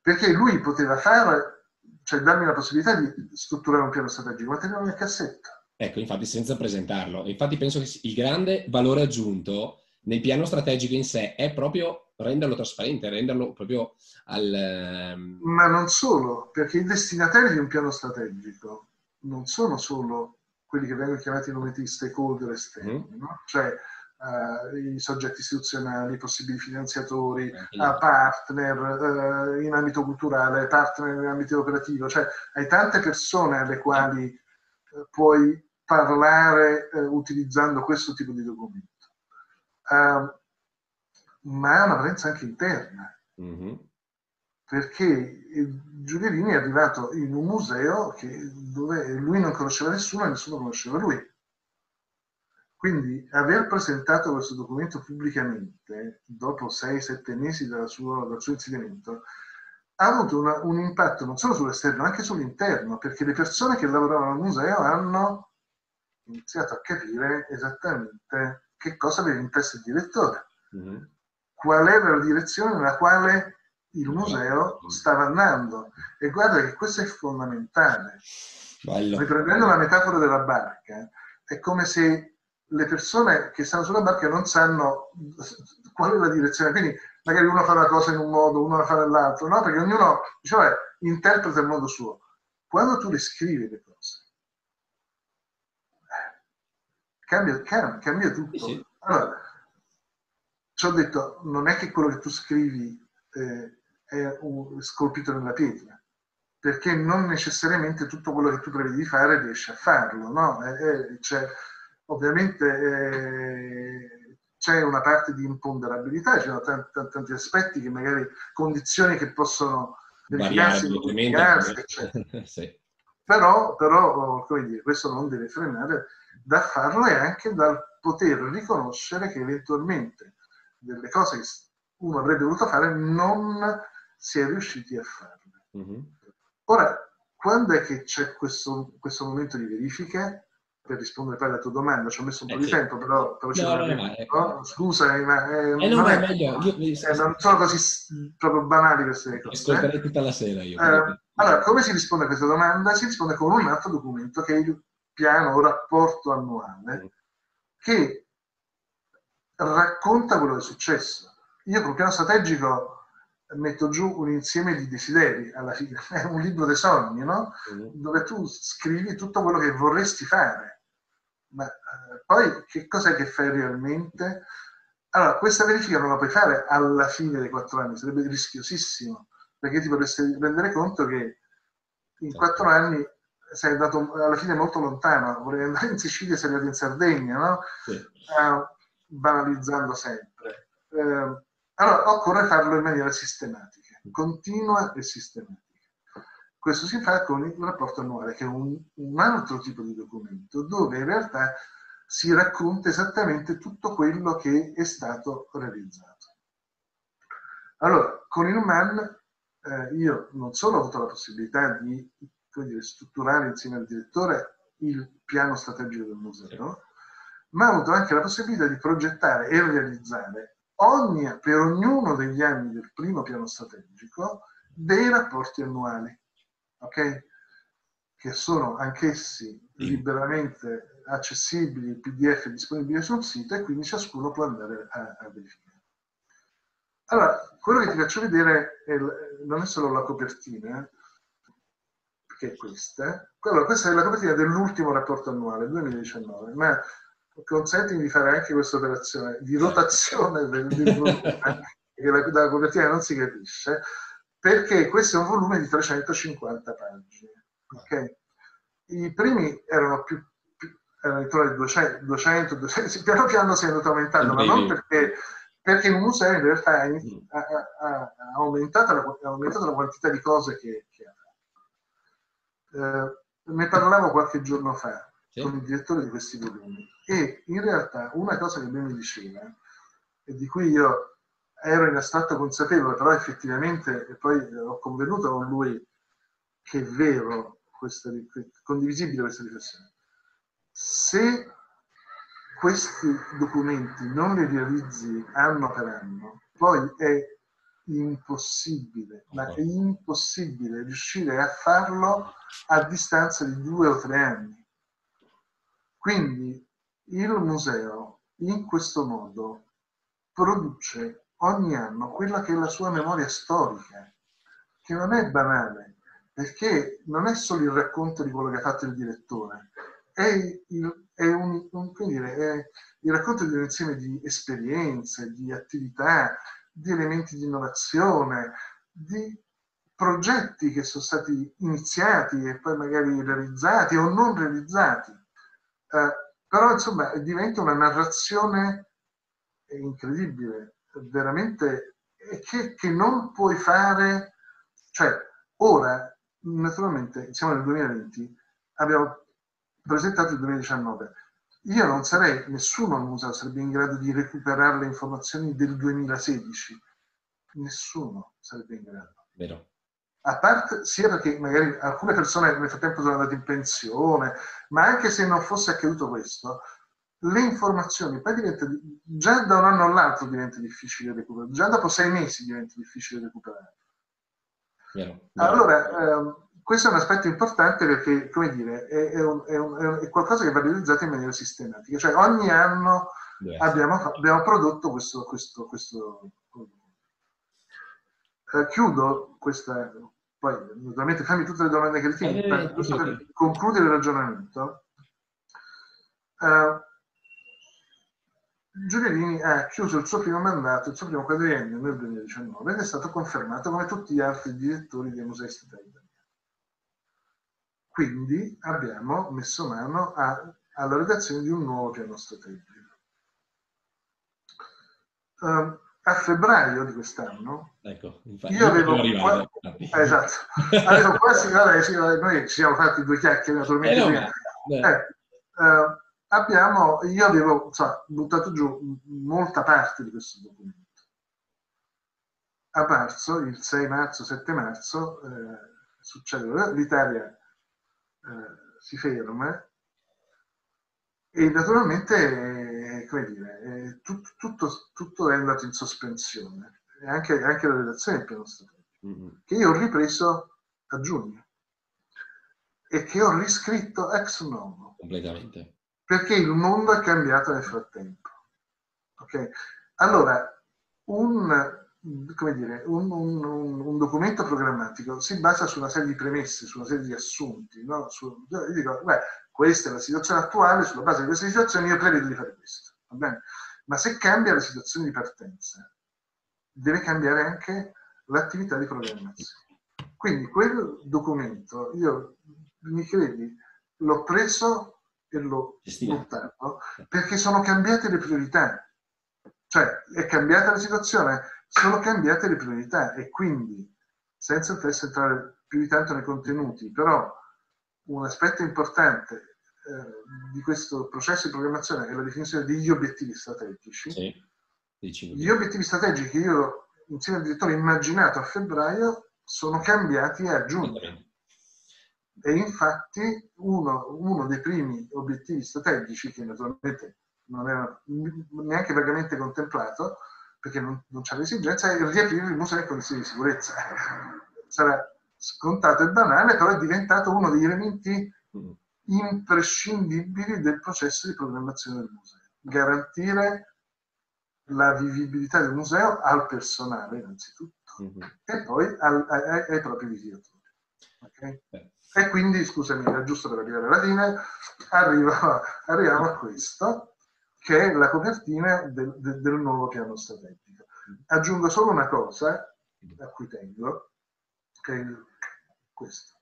[0.00, 1.70] Perché lui poteva fare,
[2.04, 5.48] cioè darmi la possibilità di strutturare un piano strategico, ma tenerlo nel cassetto.
[5.76, 7.26] Ecco, infatti senza presentarlo.
[7.26, 12.54] Infatti penso che il grande valore aggiunto nel piano strategico in sé è proprio renderlo
[12.54, 13.94] trasparente, renderlo proprio
[14.26, 14.52] al...
[14.52, 18.88] Ehm, Ma non solo, perché i destinatari di un piano strategico
[19.20, 23.18] non sono solo quelli che vengono chiamati di stakeholder esterni, mm.
[23.20, 23.40] no?
[23.46, 23.72] cioè
[24.18, 31.26] uh, i soggetti istituzionali, i possibili finanziatori, uh, partner uh, in ambito culturale, partner in
[31.26, 34.36] ambito operativo, cioè hai tante persone alle quali
[35.10, 38.88] puoi parlare utilizzando questo tipo di documento.
[39.88, 40.42] Uh,
[41.44, 43.18] ma ha una valenza anche interna.
[43.40, 43.74] Mm-hmm.
[44.64, 45.44] Perché
[46.02, 50.98] Giulierini è arrivato in un museo che, dove lui non conosceva nessuno e nessuno conosceva
[50.98, 51.32] lui.
[52.74, 59.22] Quindi aver presentato questo documento pubblicamente, dopo 6-7 mesi dal suo, dal suo insediamento,
[59.96, 63.86] ha avuto una, un impatto non solo sull'esterno, ma anche sull'interno, perché le persone che
[63.86, 65.52] lavoravano al museo hanno
[66.26, 70.46] iniziato a capire esattamente che cosa aveva in testa il direttore.
[70.76, 71.04] Mm-hmm
[71.64, 73.56] qual era la direzione nella quale
[73.92, 75.92] il museo stava andando.
[76.18, 78.18] E guarda che questo è fondamentale.
[78.82, 79.18] Bello.
[79.18, 81.08] Riprendendo la metafora della barca,
[81.42, 85.10] è come se le persone che stanno sulla barca non sanno
[85.94, 86.72] qual è la direzione.
[86.72, 89.62] Quindi magari uno fa una cosa in un modo, uno la fa nell'altro, no?
[89.62, 92.20] Perché ognuno diciamo, interpreta il modo suo.
[92.66, 94.23] Quando tu le scrivi le cose,
[97.24, 98.58] cambia, cambia, tutto.
[98.58, 98.84] Sì.
[99.00, 99.40] Allora,
[100.74, 102.98] ci ho detto, non è che quello che tu scrivi
[103.32, 106.00] eh, è un, scolpito nella pietra,
[106.58, 110.64] perché non necessariamente tutto quello che tu prevedi di fare riesci a farlo, no?
[110.64, 111.46] Eh, cioè,
[112.06, 119.16] ovviamente eh, c'è una parte di imponderabilità, ci sono tanti, tanti, aspetti che magari, condizioni
[119.16, 121.74] che possono verificarsi, modificarsi,
[122.44, 122.82] sì.
[123.24, 126.06] Però, però dire, questo non deve frenare
[126.42, 130.34] da farlo e anche dal poter riconoscere che eventualmente
[130.78, 131.46] delle cose che
[131.98, 133.80] uno avrebbe voluto fare non
[134.16, 135.42] si è riusciti a farle.
[135.76, 136.00] Mm-hmm.
[136.66, 136.98] Ora,
[137.34, 140.42] quando è che c'è questo, questo momento di verifica?
[140.86, 142.70] Per rispondere poi alla tua domanda, ci ho messo un po' eh, di sì.
[142.70, 144.62] tempo, però, però no, no, no, ecco.
[144.64, 146.60] scusami, ma eh, eh, non, è, meglio.
[146.60, 149.62] Io, eh, non sono così proprio banali queste cose.
[149.62, 150.78] Ascolterei tutta la sera io.
[150.78, 152.92] Eh, allora, come si risponde a questa domanda?
[152.92, 154.78] Si risponde con un altro documento che è il
[155.14, 157.12] piano o rapporto annuale,
[157.78, 158.26] che
[159.56, 161.32] racconta quello che è successo.
[161.64, 162.94] Io col piano strategico
[163.56, 167.52] metto giù un insieme di desideri, alla fine è un libro dei sogni, no?
[167.72, 167.88] Mm.
[167.94, 170.82] Dove tu scrivi tutto quello che vorresti fare.
[171.54, 174.44] Ma eh, poi che cos'è che fai realmente?
[175.10, 179.80] Allora, questa verifica non la puoi fare alla fine dei quattro anni, sarebbe rischiosissimo, perché
[179.80, 181.38] ti potresti rendere conto che
[182.18, 183.04] in quattro anni
[183.54, 187.36] sei andato alla fine molto lontano, volevi andare in Sicilia e sei andato in Sardegna,
[187.36, 187.60] no?
[187.84, 187.92] Sì.
[187.92, 188.66] Uh,
[189.06, 190.68] banalizzando sempre.
[190.90, 191.42] Eh,
[191.74, 195.62] allora, occorre farlo in maniera sistematica, continua e sistematica.
[196.58, 200.62] Questo si fa con il rapporto annuale, che è un, un altro tipo di documento,
[200.62, 201.54] dove in realtà
[202.06, 206.36] si racconta esattamente tutto quello che è stato realizzato.
[207.78, 209.20] Allora, con il MAN
[209.62, 212.10] eh, io non solo ho avuto la possibilità di
[212.62, 216.82] dire, strutturare insieme al direttore il piano strategico del museo,
[217.50, 222.72] ma ha avuto anche la possibilità di progettare e realizzare ogni, per ognuno degli anni
[222.72, 224.42] del primo piano strategico
[224.74, 226.16] dei rapporti annuali,
[226.78, 227.26] ok?
[228.16, 235.16] Che sono anch'essi liberamente accessibili, PDF disponibili sul sito e quindi ciascuno può andare a,
[235.20, 235.82] a verificare.
[237.06, 238.96] Allora, quello che ti faccio vedere è,
[239.44, 240.88] non è solo la copertina,
[242.44, 243.30] che è questa.
[243.40, 246.78] Allora, questa è la copertina dell'ultimo rapporto annuale, 2019, ma
[247.44, 251.20] consentimi di fare anche questa operazione di rotazione del, del volume,
[251.94, 253.82] che la, dalla copertina non si capisce,
[254.38, 257.44] perché questo è un volume di 350 pagine.
[257.66, 258.16] Okay?
[258.86, 260.22] I primi erano più,
[260.56, 264.68] più erano intorno ai 200, 200, 200 piano piano si è andato aumentando, ma non
[264.68, 265.14] perché,
[265.60, 267.46] perché il museo in realtà ha, ha,
[267.80, 271.23] ha, aumentato, la, ha aumentato, la, quantità di cose che, che ha
[272.74, 275.40] eh, ne parlavo qualche giorno fa sì.
[275.40, 279.40] con il direttore di questi volumi e in realtà una cosa che lui mi diceva
[280.24, 281.18] e di cui io
[281.62, 285.82] ero in astratto consapevole, però effettivamente e poi ho convenuto con lui
[286.62, 288.10] che è vero, questa,
[288.62, 289.92] condivisibile questa riflessione.
[290.70, 291.52] Se
[292.58, 297.33] questi documenti non li realizzi anno per anno, poi è
[297.86, 302.32] impossibile, ma è impossibile riuscire a farlo
[302.68, 304.66] a distanza di due o tre anni.
[305.96, 306.66] Quindi
[307.08, 309.64] il museo in questo modo
[310.32, 314.12] produce ogni anno quella che è la sua memoria storica,
[314.80, 315.96] che non è banale,
[316.32, 319.70] perché non è solo il racconto di quello che ha fatto il direttore,
[320.12, 322.70] è il, è un, un, dire, è
[323.00, 326.36] il racconto di un insieme di esperienze, di attività,
[326.76, 328.52] di elementi di innovazione,
[328.90, 329.40] di
[329.94, 335.12] progetti che sono stati iniziati e poi magari realizzati o non realizzati.
[335.12, 336.12] Eh,
[336.48, 338.90] però insomma diventa una narrazione
[339.66, 340.76] incredibile,
[341.10, 341.96] veramente,
[342.48, 344.34] che, che non puoi fare,
[344.90, 345.16] cioè
[345.56, 348.36] ora naturalmente siamo nel 2020,
[348.74, 349.24] abbiamo
[349.82, 351.12] presentato il 2019,
[351.66, 356.82] io non sarei, nessuno al museo sarebbe in grado di recuperare le informazioni del 2016.
[357.54, 359.14] Nessuno sarebbe in grado.
[359.32, 359.68] Vero.
[360.26, 364.32] A parte, sia perché magari alcune persone nel frattempo sono andate in pensione,
[364.70, 366.60] ma anche se non fosse accaduto questo,
[367.18, 368.66] le informazioni poi diventa,
[369.02, 373.74] già da un anno all'altro diventa difficile recuperare, già dopo sei mesi diventa difficile recuperare.
[374.94, 375.50] Vero, vero.
[375.50, 380.00] Allora, ehm, questo è un aspetto importante perché, come dire, è, è, un, è, un,
[380.02, 381.98] è qualcosa che va realizzato in maniera sistematica.
[381.98, 383.10] Cioè ogni anno
[383.58, 386.30] abbiamo, abbiamo, prodotto questo, questo, questo
[388.54, 389.92] eh, chiudo questa,
[390.38, 394.84] poi naturalmente fammi tutte le domande che ritieni, eh, per, giusto per concludere il ragionamento.
[396.38, 396.80] Uh,
[398.86, 402.84] Giulianini ha chiuso il suo primo mandato, il suo primo quadriennio nel 2019 ed è
[402.84, 405.92] stato confermato come tutti gli altri direttori dei musei statali
[407.94, 412.72] quindi abbiamo messo mano a, alla redazione di un nuovo piano strategico.
[415.38, 419.48] Uh, a febbraio di quest'anno ecco, io avevo, qua,
[420.00, 420.32] esatto,
[420.86, 424.96] avevo quasi vabbè, sì, noi ci siamo fatti due chiacchiere naturalmente eh no, eh,
[425.56, 430.82] uh, abbiamo, io avevo so, buttato giù molta parte di questo documento.
[432.76, 435.58] A marzo, il 6 marzo, 7 marzo eh,
[436.00, 437.38] succede l'Italia
[438.26, 439.66] eh, si ferma
[441.36, 448.18] e naturalmente, come dire, tutto, tutto, tutto, è andato in sospensione, anche, anche la redazione
[448.18, 449.28] del piano strategico, mm-hmm.
[449.44, 451.44] che io ho ripreso a giugno
[452.88, 454.94] e che ho riscritto ex novo.
[454.96, 455.74] Completamente.
[456.04, 458.30] Perché il mondo è cambiato nel frattempo.
[459.16, 459.50] Okay?
[459.96, 460.62] Allora,
[461.06, 461.83] un
[462.34, 466.78] come dire, un, un, un, documento programmatico si basa su una serie di premesse, su
[466.78, 467.82] una serie di assunti.
[467.84, 468.08] No?
[468.10, 469.18] Su, io dico, beh,
[469.50, 472.92] questa è la situazione attuale, sulla base di questa situazione io prevedo di fare questo.
[473.08, 473.40] Va bene?
[473.86, 475.90] Ma se cambia la situazione di partenza,
[476.70, 477.92] deve cambiare anche
[478.26, 479.62] l'attività di programmazione.
[480.16, 482.36] Quindi quel documento, io
[482.80, 483.54] mi credi,
[483.98, 488.88] l'ho preso e l'ho buttato perché sono cambiate le priorità.
[489.66, 493.92] Cioè, è cambiata la situazione, sono cambiate le priorità e quindi,
[494.36, 497.32] senza entrare più di tanto nei contenuti, però
[498.06, 504.10] un aspetto importante eh, di questo processo di programmazione è la definizione degli obiettivi strategici.
[504.10, 504.34] Sì,
[505.34, 510.64] Gli obiettivi strategici che io insieme al direttore ho immaginato a febbraio sono cambiati a
[510.64, 511.00] giugno.
[512.42, 518.02] E infatti uno, uno dei primi obiettivi strategici, che naturalmente non era
[518.50, 520.18] neanche vagamente contemplato,
[520.64, 523.74] perché non, non c'era esigenza, è riaprire il museo condizioni di sicurezza.
[524.66, 524.98] Sarà
[525.36, 528.70] scontato e banale, però è diventato uno degli elementi mm.
[529.08, 532.40] imprescindibili del processo di programmazione del museo.
[532.62, 533.74] Garantire
[534.68, 538.30] la vivibilità del museo al personale innanzitutto mm-hmm.
[538.44, 540.62] e poi al, ai, ai, propri visitatori.
[541.18, 541.62] Okay?
[542.14, 544.40] E quindi, scusami, era giusto per arrivare alla fine,
[544.88, 545.30] arrivo,
[545.84, 547.13] arriviamo a questo,
[547.64, 550.84] che è la copertina del, del, del nuovo piano strategico.
[551.28, 552.76] Aggiungo solo una cosa
[553.20, 554.10] a cui tengo,
[554.82, 555.04] che è
[555.90, 556.40] questo.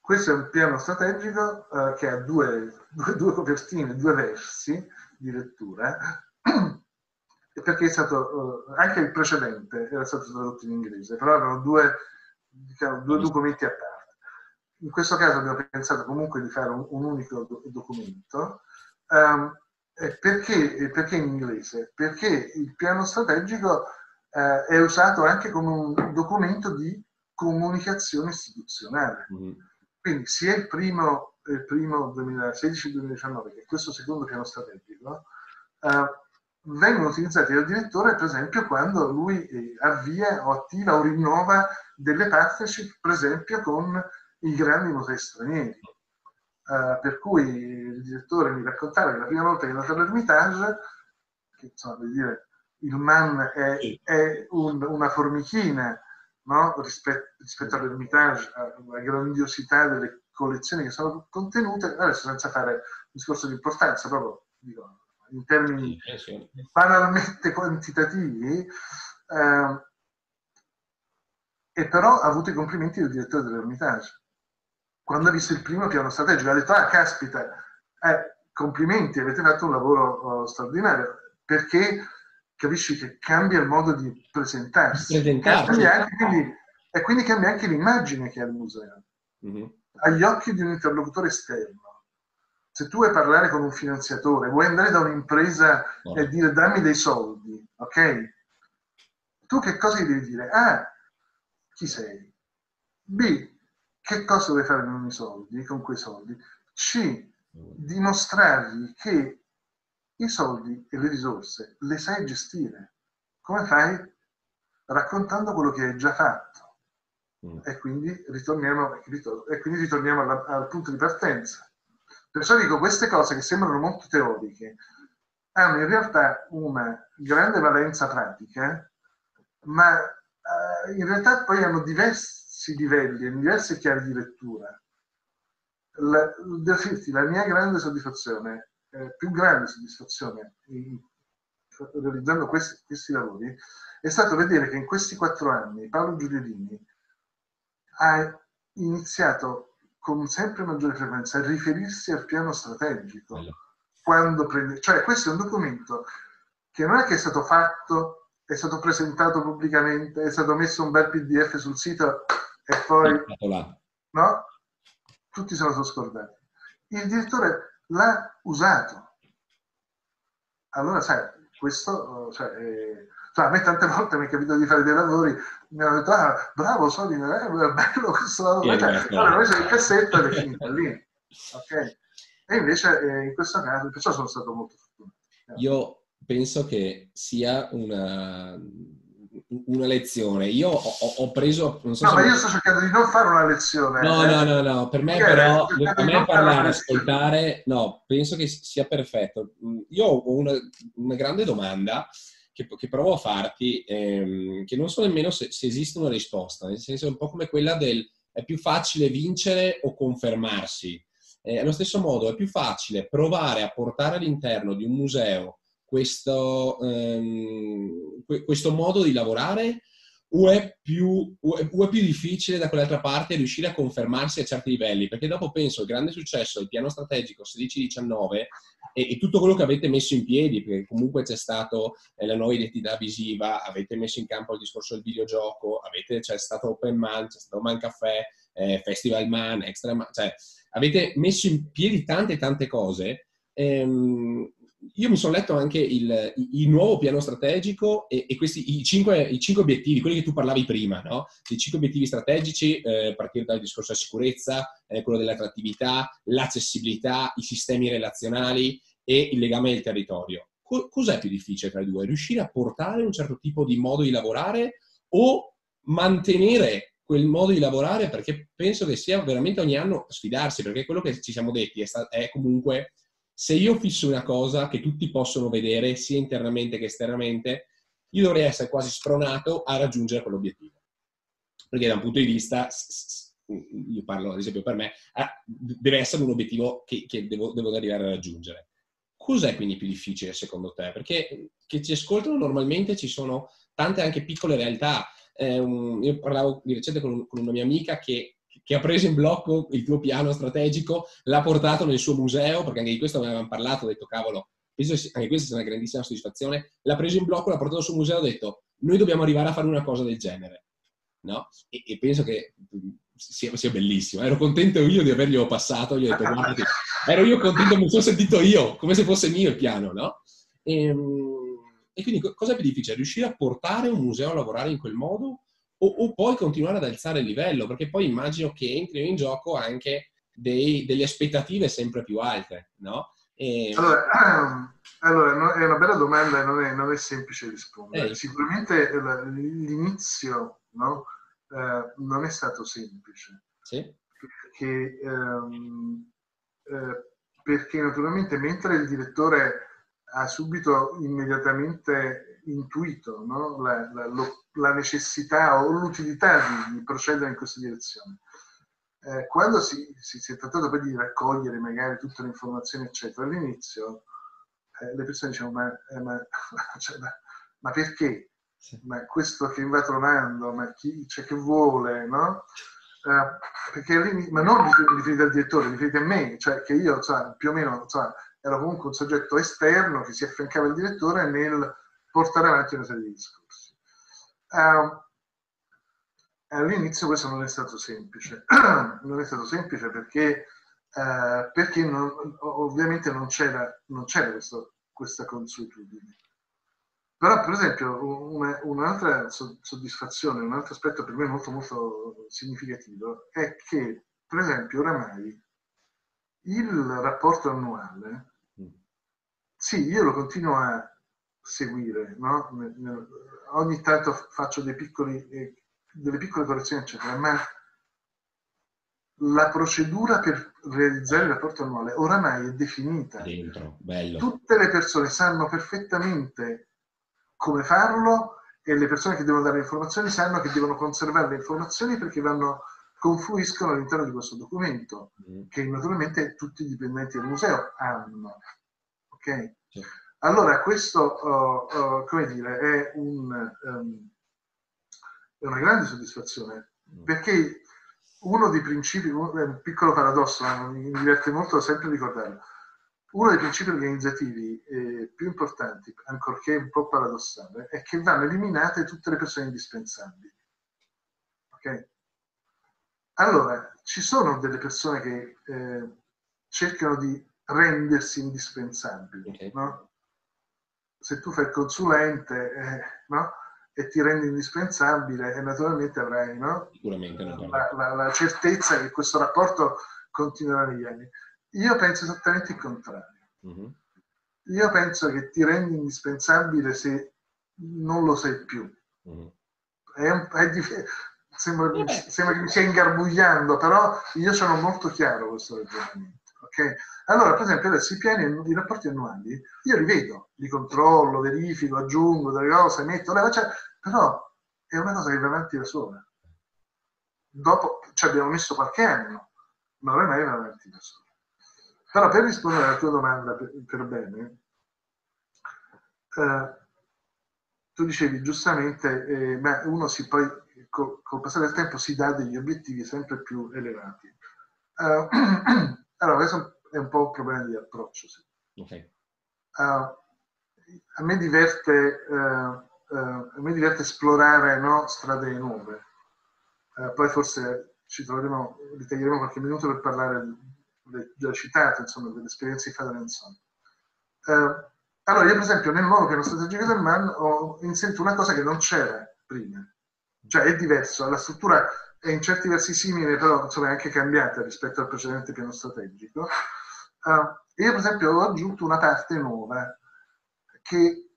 [0.00, 4.84] Questo è un piano strategico eh, che ha due, due, due, copertine, due versi
[5.16, 5.96] di lettura,
[7.62, 11.94] perché è stato, eh, anche il precedente era stato tradotto in inglese, però erano due,
[12.48, 14.16] diciamo, due documenti a parte.
[14.78, 18.62] In questo caso abbiamo pensato comunque di fare un, un unico do, documento.
[19.06, 19.56] Um,
[20.20, 21.92] perché, perché, in inglese?
[21.94, 23.84] Perché il piano strategico
[24.30, 27.00] eh, è usato anche come un documento di
[27.34, 29.26] comunicazione istituzionale.
[29.32, 29.52] Mm-hmm.
[30.00, 35.24] Quindi sia il primo, il primo 2016-2019 che questo secondo piano strategico
[35.80, 36.10] eh,
[36.62, 42.28] vengono utilizzati dal direttore per esempio quando lui eh, avvia o attiva o rinnova delle
[42.28, 44.02] partnership per esempio con
[44.40, 45.78] i grandi musei stranieri.
[46.64, 50.78] Uh, per cui il direttore mi raccontava che la prima volta che è andato all'Ermitage,
[51.56, 52.48] che insomma, dire,
[52.78, 56.00] il man è, è un, una formichina
[56.44, 56.74] no?
[56.80, 63.46] rispetto, rispetto all'Ermitage, alla grandiosità delle collezioni che sono contenute, adesso senza fare un discorso
[63.46, 65.98] di importanza, proprio dico, in termini
[66.70, 68.66] banalmente quantitativi,
[69.26, 69.86] eh,
[71.74, 74.21] e però ha avuto i complimenti del direttore dell'Ermitage.
[75.12, 77.44] Quando ha visto il primo piano strategico, ha detto, ah, caspita,
[78.00, 82.02] eh, complimenti, avete fatto un lavoro oh, straordinario, perché
[82.56, 85.12] capisci che cambia il modo di presentarsi.
[85.42, 86.54] Cambia anche, quindi,
[86.90, 89.02] e quindi cambia anche l'immagine che ha il museo.
[89.46, 89.66] Mm-hmm.
[89.96, 92.04] Agli occhi di un interlocutore esterno.
[92.70, 96.16] Se tu vuoi parlare con un finanziatore, vuoi andare da un'impresa no.
[96.16, 98.34] e dire dammi dei soldi, ok?
[99.44, 100.48] Tu che cosa gli devi dire?
[100.48, 100.90] A.
[101.74, 102.32] Chi sei?
[103.02, 103.50] B.
[104.02, 106.36] Che cosa vuoi fare con i soldi, con quei soldi?
[106.74, 107.24] C.
[107.50, 109.44] Dimostrargli che
[110.16, 112.94] i soldi e le risorse le sai gestire.
[113.40, 114.12] Come fai?
[114.86, 116.76] Raccontando quello che hai già fatto.
[117.46, 117.58] Mm.
[117.64, 118.94] E quindi ritorniamo,
[119.46, 121.70] e quindi ritorniamo alla, al punto di partenza.
[122.30, 124.76] Perciò dico, queste cose che sembrano molto teoriche
[125.52, 128.90] hanno in realtà una grande valenza pratica,
[129.66, 132.41] ma eh, in realtà poi hanno diversi
[132.76, 134.80] livelli, diverse chiavi di lettura.
[135.96, 140.98] La, la mia grande soddisfazione eh, più grande soddisfazione in,
[141.94, 143.54] realizzando questi, questi, lavori
[144.00, 146.78] è stato vedere che in questi quattro anni Paolo Giuliolini
[147.98, 148.40] ha
[148.74, 153.38] iniziato con sempre maggiore frequenza a riferirsi al piano strategico.
[154.02, 156.04] Quando prende, cioè questo è un documento
[156.70, 160.90] che non è che è stato fatto, è stato presentato pubblicamente, è stato messo un
[160.90, 162.24] bel PDF sul sito
[162.64, 163.12] e poi...
[164.10, 164.44] No?
[165.30, 166.36] Tutti se lo sono scordati.
[166.88, 169.16] Il direttore l'ha usato.
[170.70, 171.26] Allora, sai,
[171.58, 175.34] questo, cioè, eh, cioè, a me tante volte mi è capitato di fare dei lavori,
[175.68, 179.66] mi hanno detto, ah, bravo Solino, eh, è bello questo lavoro, cioè, allora invece il
[179.66, 181.98] cassetto è finita lì, ok?
[182.46, 185.14] E invece eh, in questo caso, perciò sono stato molto fortunato.
[185.56, 188.58] Io penso che sia una
[189.66, 190.48] una lezione.
[190.48, 191.80] Io ho, ho preso...
[191.92, 194.00] So no, ma io sto cercando di non fare una lezione.
[194.00, 194.26] No, eh.
[194.26, 198.84] no, no, no, per me Perché però, per me parlare, ascoltare, no, penso che sia
[198.84, 199.54] perfetto.
[199.90, 200.52] Io ho una,
[200.96, 202.08] una grande domanda
[202.52, 206.66] che, che, provo a farti, ehm, che non so nemmeno se, se, esiste una risposta,
[206.68, 211.02] nel senso è un po' come quella del è più facile vincere o confermarsi.
[211.42, 215.61] Eh, allo stesso modo è più facile provare a portare all'interno di un museo
[215.92, 219.82] questo, ehm, questo modo di lavorare
[220.34, 224.70] o è, più, o è, più, difficile da quell'altra parte riuscire a confermarsi a certi
[224.70, 225.06] livelli?
[225.06, 228.46] Perché dopo penso il grande successo del piano strategico 16-19
[228.94, 232.54] e, tutto quello che avete messo in piedi, perché comunque c'è stato eh, la nuova
[232.54, 237.26] identità visiva, avete messo in campo il discorso del videogioco, avete, c'è stato Open Man,
[237.26, 238.22] c'è stato Man Caffè,
[238.54, 240.32] eh, Festival Man, Extra Man, cioè
[240.70, 243.26] avete messo in piedi tante tante cose.
[243.52, 244.50] Ehm,
[244.94, 249.22] io mi sono letto anche il, il nuovo piano strategico e, e questi, i cinque,
[249.22, 251.26] i, cinque, obiettivi, quelli che tu parlavi prima, no?
[251.50, 257.42] I cinque obiettivi strategici, eh, partire dal discorso della sicurezza, eh, quello dell'attrattività, l'accessibilità, i
[257.42, 260.48] sistemi relazionali e il legame del territorio.
[260.62, 262.06] Co- cos'è più difficile tra i due?
[262.06, 264.78] Riuscire a portare un certo tipo di modo di lavorare
[265.10, 265.54] o
[265.84, 271.00] mantenere quel modo di lavorare perché penso che sia veramente ogni anno sfidarsi, perché quello
[271.00, 272.94] che ci siamo detti è, sta- è comunque
[273.42, 277.66] se io fisso una cosa che tutti possono vedere sia internamente che esternamente,
[278.10, 280.80] io dovrei essere quasi spronato a raggiungere quell'obiettivo.
[281.68, 282.68] Perché da un punto di vista,
[283.48, 284.92] io parlo ad esempio per me,
[285.44, 288.68] deve essere un obiettivo che, che devo, devo arrivare a raggiungere.
[289.16, 290.92] Cos'è quindi più difficile secondo te?
[290.92, 295.08] Perché che ci ascoltano normalmente ci sono tante anche piccole realtà.
[295.34, 299.14] Eh, io parlavo di recente con, con, una mia amica che che ha preso in
[299.14, 303.48] blocco il tuo piano strategico, l'ha portato nel suo museo, perché anche di questo avevamo
[303.48, 307.24] parlato, ho detto cavolo, penso che anche questa sia una grandissima soddisfazione, l'ha preso in
[307.24, 310.18] blocco, l'ha portato sul museo, ha detto noi dobbiamo arrivare a fare una cosa del
[310.18, 310.64] genere.
[311.24, 311.48] No?
[311.68, 312.54] E, e penso che
[313.14, 314.22] sia, sia, bellissimo.
[314.22, 316.62] Ero contento io di averglielo passato, gli ho detto guardate,
[317.08, 320.22] ero io contento, mi sono sentito io, come se fosse mio il piano, no?
[320.62, 321.40] E, ehm,
[321.92, 322.96] e quindi cosa è più difficile?
[322.96, 325.42] Riuscire a portare un museo a lavorare in quel modo
[325.82, 329.56] o, o, poi continuare ad alzare il livello, perché poi immagino che entrino in gioco
[329.56, 333.12] anche dei, delle aspettative sempre più alte, no?
[333.34, 333.74] E...
[333.76, 338.10] Allora, allora, è una bella domanda e non è, non è semplice rispondere.
[338.10, 338.14] Eh.
[338.14, 338.90] Sicuramente
[339.26, 341.06] l'inizio no?
[341.50, 343.42] eh, non è stato semplice.
[343.60, 343.92] Sì.
[344.52, 346.12] Perché, ehm,
[346.62, 347.10] eh,
[347.42, 349.66] perché naturalmente mentre il direttore
[350.14, 353.60] ha subito immediatamente intuito no?
[353.60, 354.06] la, la,
[354.52, 358.18] la, necessità o l'utilità di, di, procedere in questa direzione.
[359.04, 363.26] Eh, quando si, si, si, è trattato poi di raccogliere magari tutte le informazioni, eccetera,
[363.26, 364.04] all'inizio
[364.80, 366.20] eh, le persone dicevano: Ma, eh, ma,
[366.78, 367.08] cioè, ma,
[367.60, 368.30] ma perché?
[368.84, 372.44] Ma questo che va trovando, ma chi cioè, che vuole, no?
[373.04, 377.50] Eh, perché ma non riferite al direttore, riferite a me, cioè che io cioè, più
[377.50, 378.08] o meno cioè,
[378.40, 381.74] ero comunque un soggetto esterno che si affiancava al direttore nel
[382.12, 383.74] portare avanti una serie di discorsi.
[384.50, 385.02] Uh,
[386.48, 388.44] all'inizio questo non è stato semplice,
[389.02, 390.46] non è stato semplice perché,
[390.94, 396.16] uh, perché non, ovviamente non c'era, non c'era questo, questa consuetudine.
[397.16, 403.54] Però, per esempio, una, un'altra soddisfazione, un altro aspetto per me molto, molto significativo è
[403.56, 405.40] che, per esempio, oramai
[406.46, 406.68] il
[407.00, 408.66] rapporto annuale, mm.
[409.56, 410.91] sì, io lo continuo a
[411.42, 412.48] seguire, no?
[413.50, 415.62] ogni tanto faccio piccoli, eh,
[415.92, 417.36] delle piccole correzioni, eccetera, ma
[419.24, 423.20] la procedura per realizzare il rapporto annuale oramai è definita.
[423.22, 424.18] Dentro, bello.
[424.18, 426.70] Tutte le persone sanno perfettamente
[427.36, 431.98] come farlo e le persone che devono dare informazioni sanno che devono conservare le informazioni
[431.98, 432.62] perché vanno,
[432.98, 435.48] confluiscono all'interno di questo documento, mm.
[435.48, 438.38] che naturalmente tutti i dipendenti del museo hanno.
[439.08, 439.54] Ok?
[439.68, 439.82] Sì.
[440.24, 444.10] Allora, questo, uh, uh, come dire, è, un, um,
[445.38, 447.02] è, una grande soddisfazione, mm.
[447.02, 447.62] perché
[448.20, 452.40] uno dei principi, è un piccolo paradosso, ma mi diverte molto sempre ricordarlo,
[453.12, 458.84] uno dei principi organizzativi eh, più importanti, ancorché un po' paradossale, è che vanno eliminate
[458.84, 460.32] tutte le persone indispensabili.
[461.50, 461.88] Ok?
[463.14, 465.96] Allora, ci sono delle persone che eh,
[466.46, 469.50] cercano di rendersi indispensabili, okay.
[469.52, 469.91] no?
[471.02, 473.32] Se tu fai il consulente eh, no?
[473.74, 476.70] e ti rendi indispensabile, e naturalmente avrai no?
[477.50, 479.76] la, la, la, certezza che questo rapporto
[480.10, 481.08] continuerà negli anni.
[481.54, 483.28] Io penso esattamente il contrario.
[483.46, 483.66] Mm-hmm.
[484.44, 487.14] Io penso che ti rendi indispensabile se
[487.54, 488.70] non lo sei più.
[489.08, 489.26] Mm-hmm.
[489.94, 490.84] È un, è dif-
[491.28, 496.20] sembra, eh sembra, che mi stia ingarbugliando, però io sono molto chiaro questo ragionamento.
[496.42, 496.74] Okay?
[497.06, 501.76] Allora, per esempio, adesso i piani, i rapporti annuali, io li vedo, li controllo, verifico,
[501.76, 503.48] aggiungo delle cose, metto, cioè,
[503.80, 504.30] però
[504.66, 506.04] è una cosa che va avanti da sola.
[507.28, 509.30] Dopo ci abbiamo messo qualche anno,
[509.78, 511.06] ma ormai va avanti da sola.
[511.92, 514.38] Però per rispondere alla tua domanda per, bene,
[516.16, 516.56] eh,
[517.74, 520.26] tu dicevi giustamente, eh, beh, uno si poi
[520.68, 524.14] col, col, passare del tempo si dà degli obiettivi sempre più elevati.
[524.76, 525.06] Uh,
[526.02, 528.08] allora, questo è un po' un problema di approccio.
[528.08, 528.22] Sì.
[528.56, 528.90] Okay.
[529.56, 535.84] Uh, a, me diverte, uh, uh, a me diverte esplorare no, strade nuove.
[536.94, 540.26] poi forse ci troveremo, ritaglieremo qualche minuto per parlare,
[541.16, 543.36] già citato, insomma, dell'esperienza di Federer Insomma.
[545.04, 548.42] allora, io per esempio nel nuovo piano strategico del MAN ho inserito una cosa che
[548.42, 549.64] non c'era prima,
[550.26, 551.68] cioè è diverso, la struttura
[552.02, 556.26] è in certi versi simile, però insomma, è anche cambiata rispetto al precedente piano strategico.
[557.04, 559.78] Uh, io per esempio ho aggiunto una parte nuova
[560.62, 561.12] che,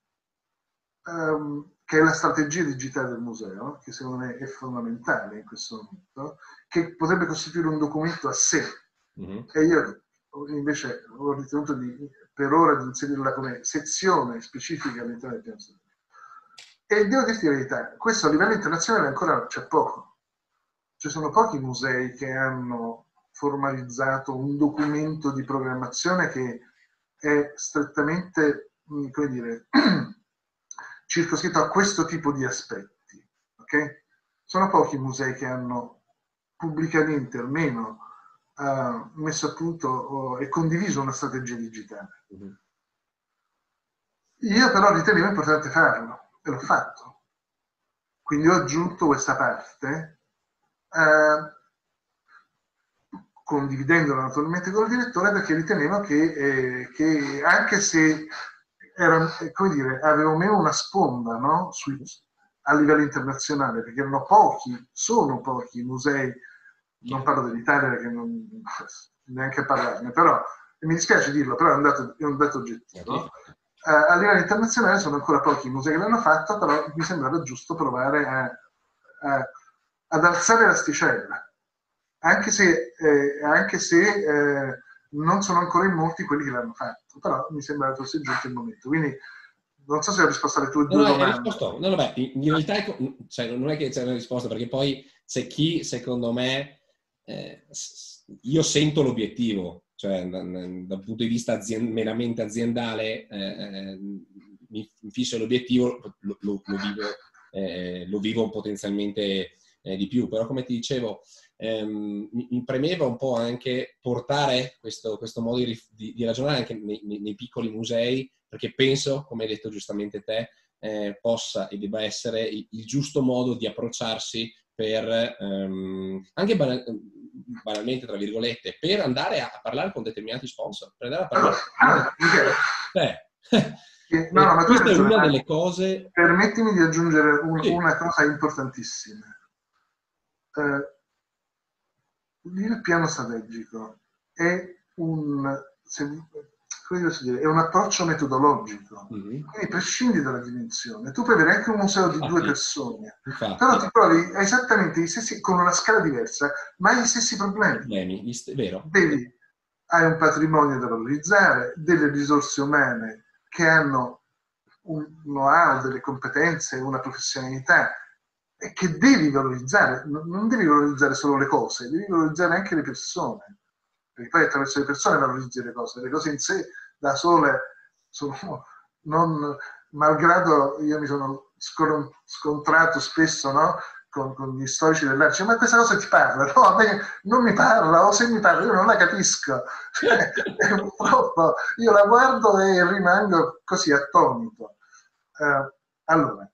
[1.06, 5.76] um, che, è la strategia digitale del museo, che secondo me è fondamentale in questo
[5.78, 8.64] momento, che potrebbe costituire un documento a sé.
[9.20, 9.44] Mm-hmm.
[9.54, 10.04] E io
[10.50, 11.98] invece ho ritenuto di,
[12.32, 15.94] per ora di inserirla come sezione specifica all'interno del piano strategico.
[16.86, 20.15] E devo dirti la verità, questo a livello internazionale ancora c'è poco.
[21.06, 26.62] Ci sono pochi musei che hanno formalizzato un documento di programmazione che
[27.16, 29.68] è strettamente, mm, come dire,
[31.06, 33.24] circoscritto a questo tipo di aspetti.
[33.56, 34.04] Okay?
[34.44, 36.06] Sono pochi musei che hanno
[36.56, 38.00] pubblicamente almeno
[38.56, 42.26] uh, messo a punto uh, e condiviso una strategia digitale.
[42.34, 42.54] Mm-hmm.
[44.38, 47.22] Io però ritenevo importante farlo e l'ho fatto.
[48.24, 50.15] Quindi ho aggiunto questa parte,
[50.96, 51.54] eh,
[53.44, 58.28] condividendola naturalmente con il direttore, perché ritenevo che, eh, che anche se
[58.96, 61.72] era, come dire, avevo meno una sponda no?
[61.72, 62.02] Sui,
[62.68, 66.34] a livello internazionale, perché erano pochi, sono pochi i musei,
[67.00, 68.48] non parlo dell'Italia perché non
[69.26, 70.42] neanche parlarne, però
[70.80, 73.30] mi dispiace dirlo, però è un dato, è un dato oggettivo
[73.88, 77.42] eh, a livello internazionale sono ancora pochi i musei che l'hanno fatto, però mi sembrava
[77.44, 78.42] giusto provare a,
[79.22, 79.50] a,
[80.16, 81.54] ad alzare l'asticella,
[82.20, 87.20] anche se, eh, anche se eh, non sono ancora in molti quelli che l'hanno fatto,
[87.20, 88.88] però mi sembra fosse giunto il momento.
[88.88, 89.16] Quindi
[89.88, 91.36] non so se ho risposto alle tue due no, domande.
[91.36, 92.96] Risposto, no, vabbè, in realtà
[93.28, 96.80] cioè, non è che c'è una risposta, perché poi c'è chi, secondo me,
[97.26, 97.68] eh,
[98.42, 104.00] io sento l'obiettivo, cioè da, dal punto di vista azien- meramente aziendale eh, eh
[104.70, 107.02] mi fisso l'obiettivo, lo, lo, lo, vivo,
[107.52, 109.52] eh, lo vivo potenzialmente
[109.86, 111.22] eh, di più, però come ti dicevo
[111.58, 117.02] ehm, mi, premeva un po' anche portare questo, questo modo di, di, ragionare anche nei,
[117.04, 122.42] nei, piccoli musei, perché penso, come hai detto giustamente te, eh, possa e debba essere
[122.42, 126.84] il, il giusto modo di approcciarsi per ehm, anche banal,
[127.64, 131.56] banalmente, tra virgolette, per andare a, parlare con determinati sponsor, per andare a parlare.
[131.78, 132.16] Ah,
[133.02, 134.30] eh.
[134.32, 136.10] no, no, ma questa è una delle cose.
[136.12, 137.70] Permettimi di aggiungere un, sì.
[137.70, 139.26] una cosa importantissima.
[140.56, 140.94] Eh,
[142.48, 144.00] il piano strategico
[144.34, 144.64] è
[144.96, 146.08] un, se,
[147.24, 149.22] dire, è un approccio metodologico, mm-hmm.
[149.22, 151.12] quindi prescindi dalla dimensione.
[151.12, 153.56] Tu puoi avere anche un museo di ah, due persone, Infatti.
[153.58, 157.78] però ti trovi esattamente gli stessi, con una scala diversa, ma gli stessi problemi.
[157.78, 158.84] problemi vero.
[158.86, 159.34] Devi,
[159.88, 164.22] hai un patrimonio da valorizzare, delle risorse umane che hanno
[164.84, 167.92] un know-how, delle competenze, una professionalità
[168.58, 170.04] e che devi valorizzare.
[170.06, 173.58] Non devi valorizzare solo le cose, devi valorizzare anche le persone
[174.16, 177.60] perché poi attraverso le persone valorizzi le cose, le cose in sé da sole
[178.10, 178.66] sono
[179.06, 179.56] non,
[179.92, 183.78] malgrado io mi sono scontrato spesso no?
[184.10, 186.46] con, con, gli storici dell'arte, ma questa cosa ti parla?
[186.46, 189.64] No, a me non mi parla, o se mi parla io non la capisco.
[189.92, 190.32] Cioè,
[190.78, 194.78] purtroppo io la guardo e rimango così attonito.
[195.38, 195.70] Uh,
[196.06, 196.50] allora,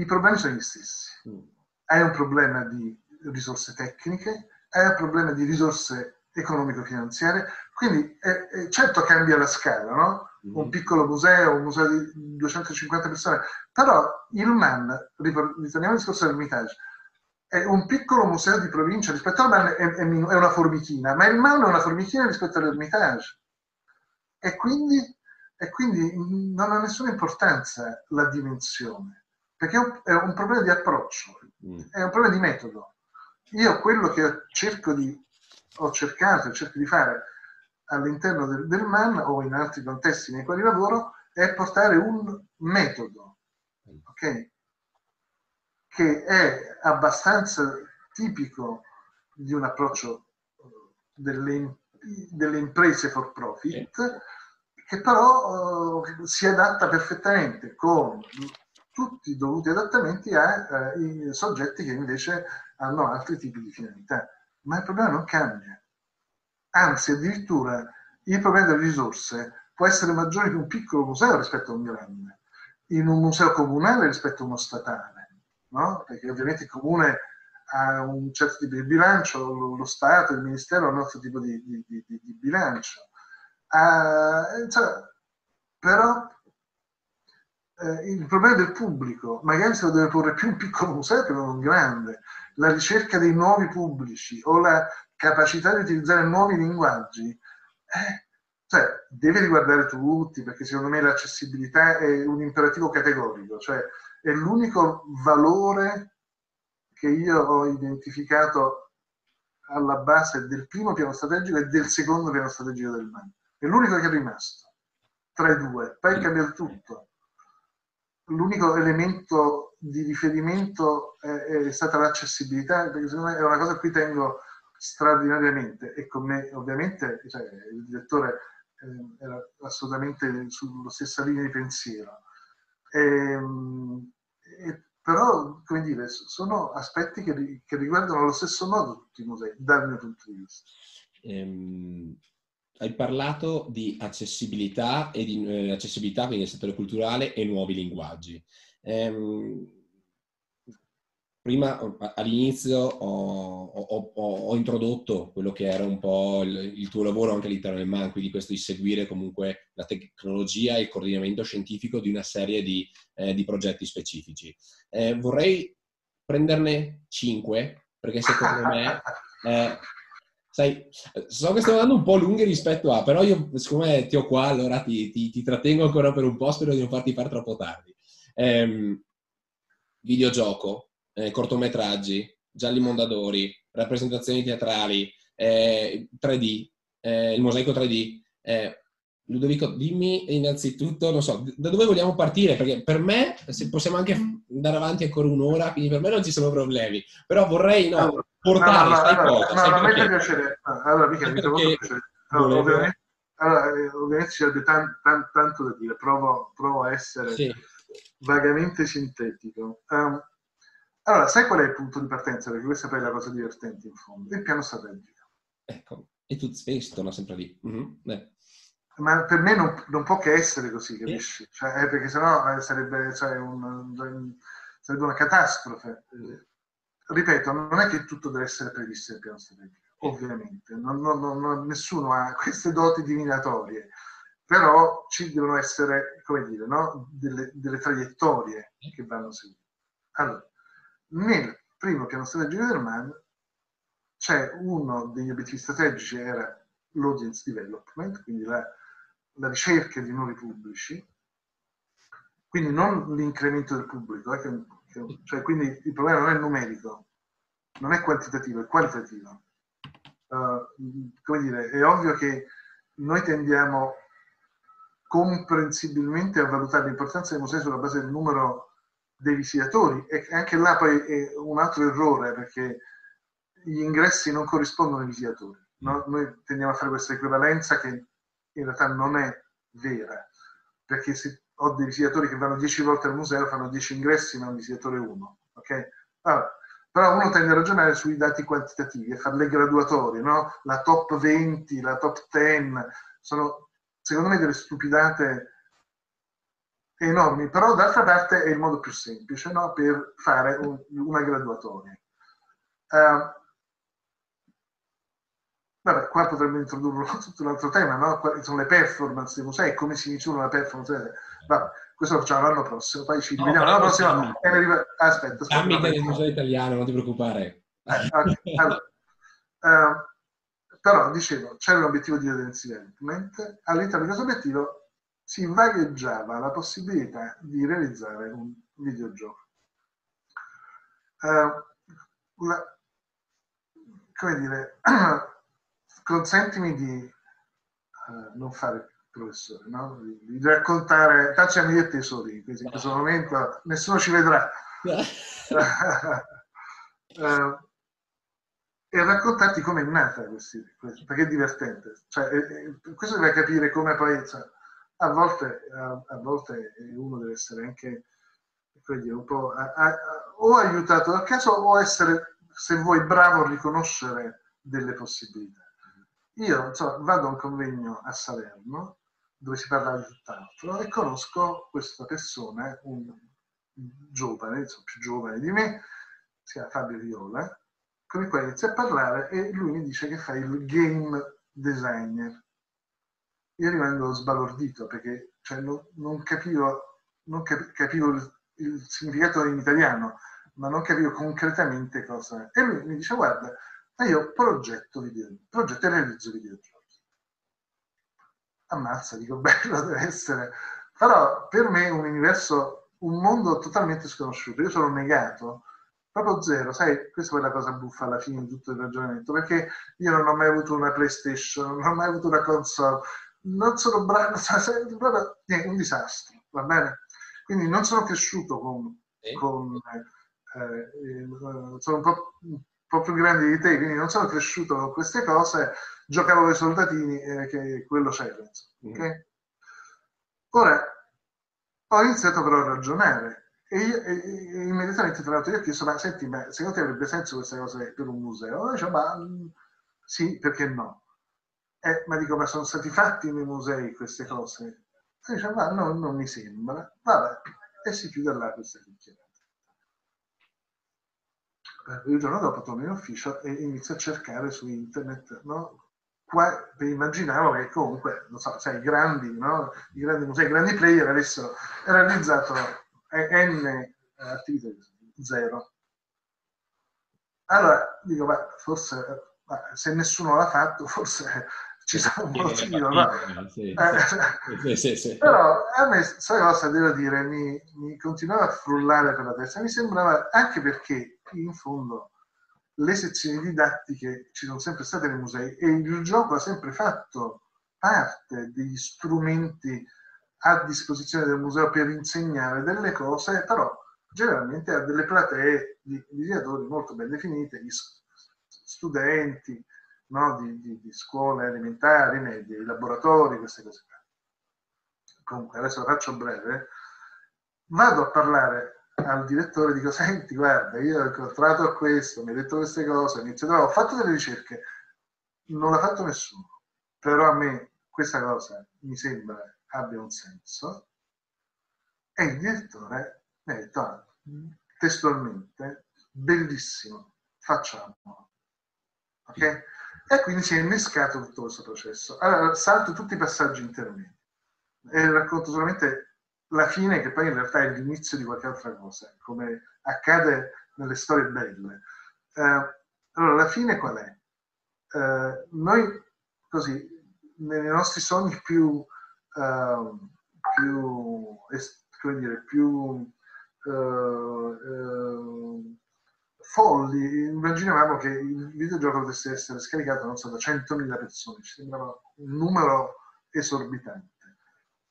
[0.00, 1.10] i problemi sono gli stessi.
[1.28, 1.38] Mm.
[1.86, 2.98] Hai un problema di
[3.32, 9.94] risorse tecniche, hai un problema di risorse economico-finanziarie, quindi eh, eh, certo cambia la scala,
[9.94, 10.30] no?
[10.46, 10.56] Mm-hmm.
[10.56, 13.40] Un piccolo museo, un museo di 250 persone,
[13.72, 16.76] però il MAN, ritorniamo al discorso del Mitage,
[17.48, 21.26] è un piccolo museo di provincia rispetto al MAN è, è, è, una formichina, ma
[21.26, 23.40] il MAN è una formichina rispetto all'Ermitage.
[24.38, 24.98] E quindi,
[25.56, 26.12] e quindi
[26.54, 29.25] non ha nessuna importanza la dimensione,
[29.56, 31.80] perché è un, è un problema di approccio, mm.
[31.90, 32.94] è un problema di metodo.
[33.50, 35.24] Io quello che cerco di
[35.78, 37.22] ho cercato e cerco di fare
[37.86, 43.38] all'interno del, del MAN o in altri contesti nei quali lavoro è portare un metodo,
[43.84, 44.50] ok?
[45.88, 47.74] Che è abbastanza
[48.12, 48.82] tipico
[49.34, 50.26] di un approccio
[50.56, 51.78] eh, delle,
[52.30, 54.20] delle imprese for profit,
[54.86, 58.20] che però uh, si adatta perfettamente con
[58.96, 62.46] tutti i dovuti adattamenti ai uh, soggetti che invece
[62.78, 64.26] hanno altri tipi di finalità
[64.66, 65.80] ma il problema non cambia.
[66.70, 67.90] Anzi, addirittura
[68.24, 72.40] il problema delle risorse può essere maggiore in un piccolo museo rispetto a un grande,
[72.86, 76.04] in un museo comunale rispetto a uno statale, no?
[76.06, 77.18] perché ovviamente il comune
[77.72, 81.40] ha un certo tipo di bilancio, lo, lo Stato, il Ministero ha un altro tipo
[81.40, 83.08] di, di, di, di bilancio.
[83.68, 85.02] Uh, cioè,
[85.78, 86.28] però
[87.78, 91.32] eh, il problema del pubblico, magari se lo deve porre più un piccolo museo che
[91.32, 92.20] non un grande,
[92.54, 98.26] la ricerca dei nuovi pubblici o la capacità di utilizzare nuovi linguaggi, eh,
[98.66, 103.80] cioè, deve riguardare tutti, perché secondo me l'accessibilità è un imperativo categorico, cioè
[104.22, 106.16] è l'unico valore
[106.92, 108.90] che io ho identificato
[109.68, 113.30] alla base del primo piano strategico e del secondo piano strategico del MAN.
[113.58, 114.72] È l'unico che è rimasto
[115.32, 117.08] tra i due, poi cambia tutto.
[118.26, 123.78] L'unico elemento di riferimento è, è stata l'accessibilità, perché secondo me è una cosa a
[123.78, 124.40] cui tengo
[124.78, 128.38] straordinariamente e con me ovviamente cioè, il direttore
[128.80, 132.20] eh, era assolutamente sulla stessa linea di pensiero.
[132.90, 134.12] E, ehm,
[134.58, 139.54] e, però, come dire, sono aspetti che, che, riguardano allo stesso modo tutti i musei,
[139.56, 140.68] dal mio punto di vista.
[141.22, 142.18] Ehm,
[142.78, 148.42] hai parlato di accessibilità e di eh, accessibilità quindi nel settore culturale e nuovi linguaggi.
[148.82, 149.76] Ehm,
[151.46, 151.78] prima
[152.16, 157.46] all'inizio ho, ho, ho, introdotto quello che era un po' il, il, tuo lavoro anche
[157.46, 162.08] all'interno del MAN, quindi questo di seguire comunque la tecnologia e il coordinamento scientifico di
[162.08, 164.52] una serie di, eh, di progetti specifici.
[164.90, 165.72] Eh, vorrei
[166.24, 169.00] prenderne cinque, perché secondo me,
[169.46, 169.78] eh,
[170.56, 170.86] sai,
[171.26, 174.44] so che stiamo andando un po' lunghi rispetto a, però io siccome ti ho qua,
[174.44, 177.56] allora ti, ti, ti trattengo ancora per un po', spero di non farti fare troppo
[177.56, 177.94] tardi.
[178.32, 178.98] Ehm,
[180.00, 188.22] videogioco, eh, cortometraggi, gialli mondadori, rappresentazioni teatrali, eh, 3D, eh, il mosaico 3D.
[189.26, 192.56] Eh, Ludovico, dimmi innanzitutto, non so, da dove vogliamo partire?
[192.56, 193.34] Perché per me
[193.70, 194.12] possiamo anche
[194.50, 197.02] andare avanti ancora un'ora, quindi per me non ci sono problemi.
[197.26, 199.68] Però vorrei no, allora, portare, no, sai allora, cosa?
[199.68, 200.08] No, no, perché?
[200.08, 200.60] piacere.
[200.62, 202.00] Allora, mica, mi trovo piacere.
[202.30, 203.00] No, ovviamente,
[203.36, 207.52] allora, eh, ovviamente ci sarebbe tan, tan, tanto da dire, provo, provo a essere sì.
[208.18, 209.82] vagamente sintetico.
[209.88, 210.20] Um,
[211.02, 212.50] allora, sai qual è il punto di partenza?
[212.50, 214.34] Perché questa poi è la cosa divertente in fondo.
[214.34, 215.30] Il piano strategico.
[215.64, 217.60] Ecco, e tu spesso torna sempre lì.
[217.66, 217.84] Mm-hmm.
[218.96, 221.44] Ma per me non, non, può che essere così, capisci?
[221.44, 221.48] Sì.
[221.50, 224.34] Cioè, eh, perché sennò eh, sarebbe, cioè, un,
[224.80, 226.04] sarebbe, una catastrofe.
[227.08, 230.74] ripeto, non è che tutto deve essere previsto nel piano strategico, ovviamente.
[230.74, 233.88] Non, non, nessuno ha queste doti divinatorie
[234.46, 237.08] però ci devono essere, come dire, no?
[237.10, 239.60] delle, delle, traiettorie che vanno seguite.
[240.12, 240.48] Allora,
[241.08, 243.12] nel primo piano strategico del MAN
[244.16, 248.64] c'è uno degli obiettivi strategici era l'audience development, quindi la,
[249.36, 251.04] la ricerca di nuovi pubblici,
[252.48, 257.06] quindi non l'incremento del pubblico, eh, che, che, cioè, quindi il problema non è numerico,
[257.80, 259.42] non è quantitativo, è qualitativo.
[260.28, 262.46] Uh, come dire, è ovvio che
[262.94, 263.94] noi tendiamo
[265.06, 268.72] comprensibilmente a valutare l'importanza dei musei sulla base del numero
[269.14, 272.80] dei visitatori e anche là poi è un altro errore perché
[273.64, 275.58] gli ingressi non corrispondono ai visitatori.
[275.78, 276.04] No?
[276.08, 278.06] Noi tendiamo a fare questa equivalenza che
[278.58, 280.28] in realtà non è vera,
[280.84, 284.48] perché se ho dei visitatori che vanno 10 volte al museo, fanno 10 ingressi ma
[284.48, 285.38] un visitatore uno.
[285.54, 285.88] Okay?
[286.22, 286.56] Allora,
[286.90, 290.52] però uno tende a ragionare sui dati quantitativi, a fare le graduatorie, no?
[290.64, 292.72] la top 20, la top 10,
[293.20, 293.68] sono
[294.00, 295.52] secondo me delle stupidate
[296.96, 299.72] enormi, però d'altra parte è il modo più semplice no?
[299.72, 301.98] per fare un, una graduatoria.
[302.88, 303.45] Uh,
[305.86, 308.18] vabbè, qua potremmo introdurre tutto un altro tema, no?
[308.18, 311.12] Quali sono le performance dei musei, come si misura la performance.
[311.46, 314.12] Vabbè, questo lo facciamo l'anno prossimo, poi ci rivediamo no, l'anno prossimo.
[314.12, 314.40] No.
[314.42, 315.44] Aspetta, aspetta.
[315.46, 317.62] Dammi del museo italiano, non ti preoccupare.
[317.84, 318.56] Eh, okay.
[318.56, 318.82] allora,
[319.60, 324.90] uh, però, dicevo, c'è un obiettivo di development, all'interno di questo obiettivo
[325.22, 329.46] si vagheggiava la possibilità di realizzare un videogioco.
[331.20, 332.76] Uh, la,
[334.14, 334.80] come dire,
[336.06, 337.12] consentimi di
[338.06, 339.98] uh, non fare professore, no?
[340.00, 344.48] di, di, raccontare, cacciami dei tesori, quindi in questo momento nessuno ci vedrà.
[347.18, 347.58] uh,
[348.88, 350.58] e raccontarti come è nata questa,
[351.04, 351.94] perché è divertente.
[352.06, 354.24] Cioè, eh, questo deve capire come poi...
[354.26, 354.54] Cioè,
[354.98, 358.04] a volte, a, a volte uno deve essere anche
[358.94, 359.98] dire, un po' a, a,
[360.38, 365.65] o aiutato dal caso o essere, se vuoi, bravo a riconoscere delle possibilità.
[366.38, 368.98] Io insomma, vado a un convegno a Salerno
[369.36, 373.12] dove si parla di tutt'altro e conosco questa persona, un
[373.72, 375.82] giovane, insomma, più giovane di me,
[376.42, 377.60] si chiama Fabio Viola,
[378.06, 382.44] con il quale inizio a parlare e lui mi dice che fa il game designer
[383.56, 390.18] io rimango sbalordito perché cioè, non, non, capivo, non capivo il, il, significato in italiano,
[390.54, 392.50] ma non capivo concretamente cosa.
[392.52, 393.54] E lui mi dice, guarda,
[393.96, 397.00] ma io progetto video, progetto e realizzo videogiochi.
[398.68, 400.52] Ammazza, dico, bello deve essere.
[400.98, 404.62] Però per me un universo, un mondo totalmente sconosciuto.
[404.62, 405.64] Io sono negato
[406.10, 409.68] proprio zero, sai, questa è la cosa buffa alla fine di tutto il ragionamento, perché
[409.98, 413.00] io non ho mai avuto una PlayStation, non ho mai avuto una console,
[413.40, 414.34] non sono bravo,
[414.96, 417.00] proprio è un disastro, va bene?
[417.44, 419.34] Quindi non sono cresciuto con, sì.
[419.34, 419.78] con
[420.54, 422.38] eh, eh, sono un po',
[422.88, 425.72] po', più grande di te, quindi non sono cresciuto con queste cose,
[426.06, 428.36] giocavo con i soldatini eh, che quello c'era,
[428.86, 428.90] mm.
[428.90, 429.26] okay?
[430.50, 430.82] Ora,
[431.88, 435.84] ho iniziato però a ragionare e, io, e, e immediatamente tra l'altro io ho chiesto,
[435.84, 438.70] ma senti, ma secondo te avrebbe senso questa cosa per un museo?
[438.70, 439.16] E dice, ma
[440.04, 441.02] sì, perché no?
[441.80, 444.84] Eh, ma dico, ma sono stati fatti nei musei queste cose?
[445.26, 446.92] E dice, ma no, non mi sembra.
[447.02, 447.40] Vabbè,
[447.84, 449.25] e si chiude là questa chiacchierata.
[452.06, 455.84] Il giorno dopo torno in ufficio e inizio a cercare su internet, no?
[456.24, 459.72] Qua immaginavo che comunque, non so, sai, i grandi, no?
[459.94, 462.54] I grandi musei, i grandi player avessero realizzato
[463.10, 464.68] n attività
[465.22, 465.70] zero.
[467.46, 471.46] Allora dico, ma forse ma se nessuno l'ha fatto, forse
[471.86, 473.48] ci sarà un motivo, no?
[473.48, 478.50] Sì, eh, sì, sì, Però a me questa cosa, devo dire, mi, mi, continuava a
[478.50, 479.60] frullare per la testa.
[479.62, 482.10] Mi sembrava, anche perché in fondo
[482.74, 487.42] le sezioni didattiche ci sono sempre state nei musei e il gioco ha sempre fatto
[487.78, 489.86] parte degli strumenti
[490.38, 493.72] a disposizione del museo per insegnare delle cose, però
[494.12, 497.70] generalmente ha delle platee di visitatori molto ben definite, gli
[498.48, 499.64] studenti,
[500.08, 500.40] no?
[500.40, 504.02] di, di, di, scuole elementari, medie, laboratori, queste cose qua.
[505.24, 506.68] Comunque, adesso la faccio breve.
[507.66, 512.56] Vado a parlare al direttore dico, senti, guarda, io ho incontrato questo, mi ha detto
[512.56, 514.62] queste cose, inizio, ho fatto delle ricerche,
[515.46, 516.62] non l'ha fatto nessuno,
[516.98, 519.38] però a me questa cosa mi sembra
[519.68, 520.88] abbia un senso.
[522.12, 524.06] E il direttore mi ha detto, ah,
[524.78, 527.98] testualmente, bellissimo, facciamo.
[529.26, 529.64] Ok?
[530.08, 532.18] E quindi si è innescato tutto questo processo.
[532.18, 534.14] Allora, salto tutti i passaggi intermedi
[534.92, 536.18] e racconto solamente
[536.50, 540.94] la fine, che poi in realtà è l'inizio di qualche altra cosa, come accade nelle
[540.94, 541.82] storie belle.
[542.34, 542.74] Eh,
[543.12, 544.16] allora, la fine qual è?
[544.96, 546.04] Eh, noi,
[546.48, 546.88] così,
[547.38, 548.84] nei nostri sogni più,
[549.34, 549.98] uh,
[550.54, 551.36] più,
[552.00, 553.12] come dire, più
[553.64, 553.70] uh,
[554.54, 555.76] uh,
[556.52, 562.00] folli, immaginavamo che il videogioco potesse essere scaricato, non so, da 100.000 persone, ci sembrava
[562.16, 562.94] un numero
[563.30, 564.14] esorbitante.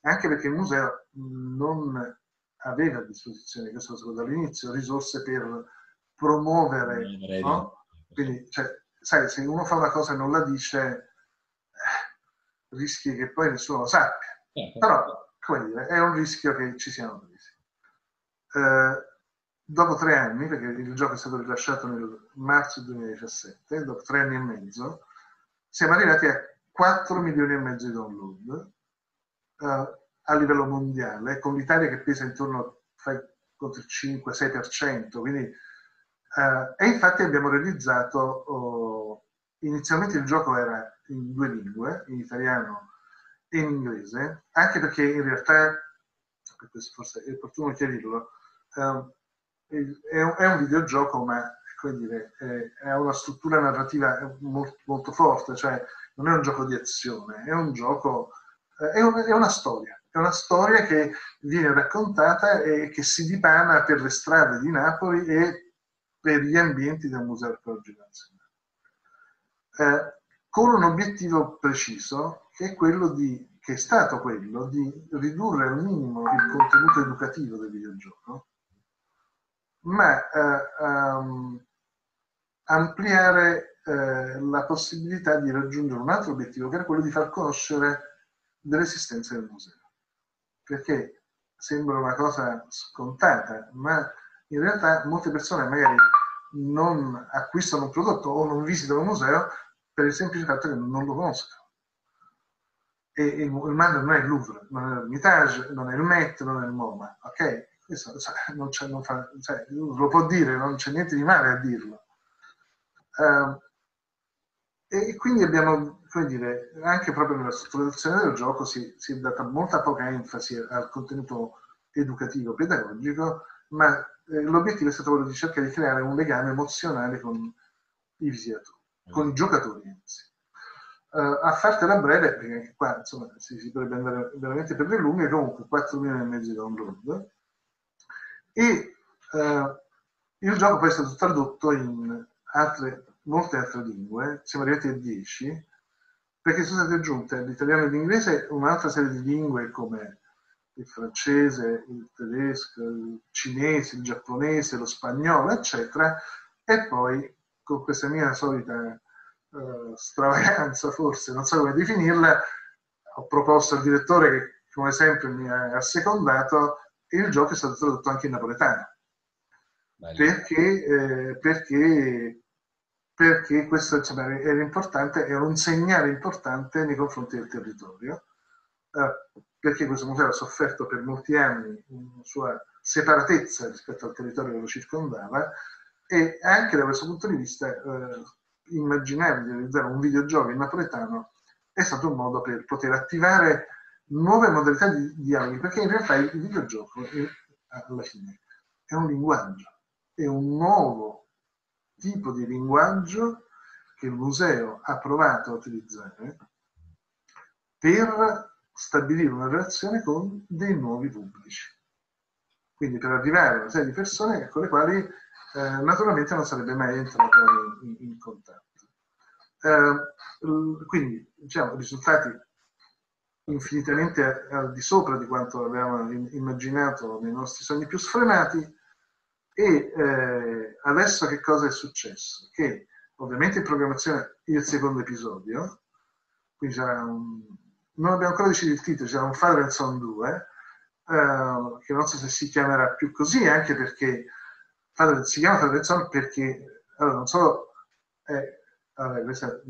[0.02, 2.16] Anche perché il museo non
[2.58, 5.64] aveva a disposizione, questo lo sapevo dall'inizio, risorse per
[6.14, 7.84] promuovere, no?
[8.12, 8.66] Quindi, cioè,
[9.00, 13.80] sai, se uno fa una cosa e non la dice, eh, rischi che poi nessuno
[13.80, 14.28] lo sappia.
[14.52, 14.78] Certo.
[14.78, 15.04] Però,
[15.40, 17.54] come dire, è un rischio che ci siamo presi.
[18.54, 19.15] Eh,
[19.66, 24.36] dopo tre anni, perché il gioco è stato rilasciato nel marzo 2017, dopo tre anni
[24.36, 25.06] e mezzo,
[25.68, 26.40] siamo arrivati a
[26.70, 28.70] 4 milioni e mezzo di download
[29.58, 37.22] uh, a livello mondiale, con l'Italia che pesa intorno il 5-6%, quindi, uh, e infatti
[37.22, 42.90] abbiamo realizzato, uh, inizialmente il gioco era in due lingue, in italiano
[43.48, 45.80] e in inglese, anche perché in realtà,
[46.70, 48.30] questo forse è opportuno chiarirlo,
[48.76, 49.14] uh,
[49.68, 51.56] è un, è un videogioco, ma
[51.92, 52.32] dire,
[52.82, 55.80] ha una struttura narrativa molto, molto, forte, cioè
[56.14, 58.30] non è un gioco di azione, è un gioco,
[58.76, 63.84] è, un, è, una storia, è una storia che viene raccontata e che si dipana
[63.84, 65.74] per le strade di Napoli e
[66.18, 68.44] per gli ambienti del Museo Archeologico Nazionale.
[69.78, 70.14] Eh,
[70.48, 75.82] con un obiettivo preciso che è quello di che è stato quello di ridurre al
[75.82, 78.46] minimo il contenuto educativo del videogioco
[79.86, 81.64] ma eh, um,
[82.64, 88.18] ampliare eh, la possibilità di raggiungere un altro obiettivo, che era quello di far conoscere
[88.60, 89.80] dell'esistenza del museo.
[90.62, 91.22] Perché
[91.56, 94.10] sembra una cosa scontata, ma
[94.48, 95.96] in realtà molte persone magari
[96.52, 99.48] non acquistano un prodotto o non visitano un museo
[99.92, 101.64] per il semplice fatto che non lo conoscono.
[103.12, 106.62] E il, il non è il Louvre, non è l'Ermitage, non è il Met, non
[106.62, 107.75] è il MoMA, ok?
[107.86, 111.56] Questo cioè, non non fa, cioè, lo può dire, non c'è niente di male a
[111.60, 112.04] dirlo.
[113.18, 113.56] Uh,
[114.88, 119.42] E quindi abbiamo, come dire, anche proprio nella strutturazione del gioco si, si è data
[119.42, 121.58] molta poca enfasi al contenuto
[121.92, 127.20] educativo, pedagogico, ma eh, l'obiettivo è stato quello di cercare di creare un legame emozionale
[127.20, 127.36] con
[128.18, 128.78] i visitatori,
[129.10, 130.24] con i giocatori anzi.
[131.10, 135.28] Uh, a fartela breve, perché qua insomma, si, si potrebbe andare veramente per le lunghe,
[135.28, 137.28] comunque 4 milioni e mezzo di download.
[138.58, 138.96] E
[139.32, 139.78] uh,
[140.38, 145.66] il gioco poi è stato tradotto in altre, molte altre lingue, siamo arrivati a 10,
[146.40, 150.20] perché sono state aggiunte all'italiano e all'inglese un'altra serie di lingue come
[150.72, 156.16] il francese, il tedesco, il cinese, il giapponese, lo spagnolo, eccetera,
[156.64, 158.98] e poi con questa mia solita
[159.50, 162.40] uh, stravaganza, forse, non so come definirla,
[163.16, 166.78] ho proposto al direttore che come sempre mi ha assecondato
[167.08, 168.88] il gioco è stato tradotto anche in napoletano.
[169.98, 172.42] Perché, eh, perché,
[173.14, 178.24] perché, questo insomma, era importante, era un segnale importante nei confronti del territorio.
[178.90, 184.52] Eh, perché questo museo ha sofferto per molti anni una sua separatezza rispetto al territorio
[184.52, 185.50] che lo circondava
[186.06, 188.22] e anche da questo punto di vista eh,
[188.68, 191.32] immaginare di realizzare un videogioco in napoletano
[191.72, 193.66] è stato un modo per poter attivare
[194.08, 197.28] nuove modalità di dialoghi, perché in realtà il videogioco è,
[197.68, 198.40] alla fine
[198.84, 199.80] è un linguaggio,
[200.14, 201.28] è un nuovo
[201.96, 203.46] tipo di linguaggio
[203.96, 206.36] che il museo ha provato a utilizzare
[207.78, 211.74] per stabilire una relazione con dei nuovi pubblici.
[212.74, 216.74] Quindi per arrivare a una serie di persone con le quali eh, naturalmente non sarebbe
[216.74, 217.38] mai entrato
[217.82, 218.64] in, in contatto.
[219.62, 222.28] Eh, quindi, diciamo, risultati
[223.46, 228.74] infinitamente al di sopra di quanto avevamo immaginato nei nostri sogni più sfrenati
[229.54, 232.48] e eh, adesso che cosa è successo?
[232.52, 235.82] Che ovviamente in programmazione il secondo episodio,
[236.56, 237.42] quindi c'era un,
[237.94, 240.46] non abbiamo ancora deciso il titolo, c'era un Father and Son 2,
[241.08, 244.26] eh, che non so se si chiamerà più così, anche perché
[244.92, 247.72] Father, si chiama Father and Son perché, allora, non solo,
[248.26, 248.60] eh,
[248.94, 249.60] vabbè, questa,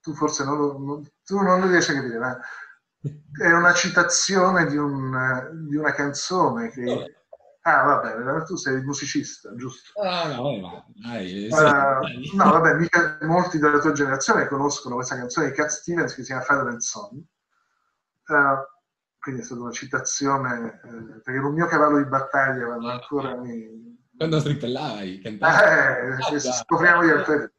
[0.00, 2.38] tu forse non lo, non, tu non lo riesci a capire, ma
[3.40, 7.14] è una citazione di, un, di una canzone che...
[7.62, 10.00] Ah, vabbè, tu sei musicista, giusto?
[10.00, 15.48] Ah, no, no, dai, uh, no, vabbè, mica molti della tua generazione conoscono questa canzone
[15.48, 17.26] di Cat Stevens che si chiama Father and Son.
[18.28, 18.64] Uh,
[19.18, 23.34] quindi è stata una citazione, eh, perché era un mio cavallo di battaglia quando ancora
[23.34, 23.98] mi...
[24.16, 26.34] Quando stripellavi, cantavi.
[26.36, 27.50] Eh, scopriamo di altri.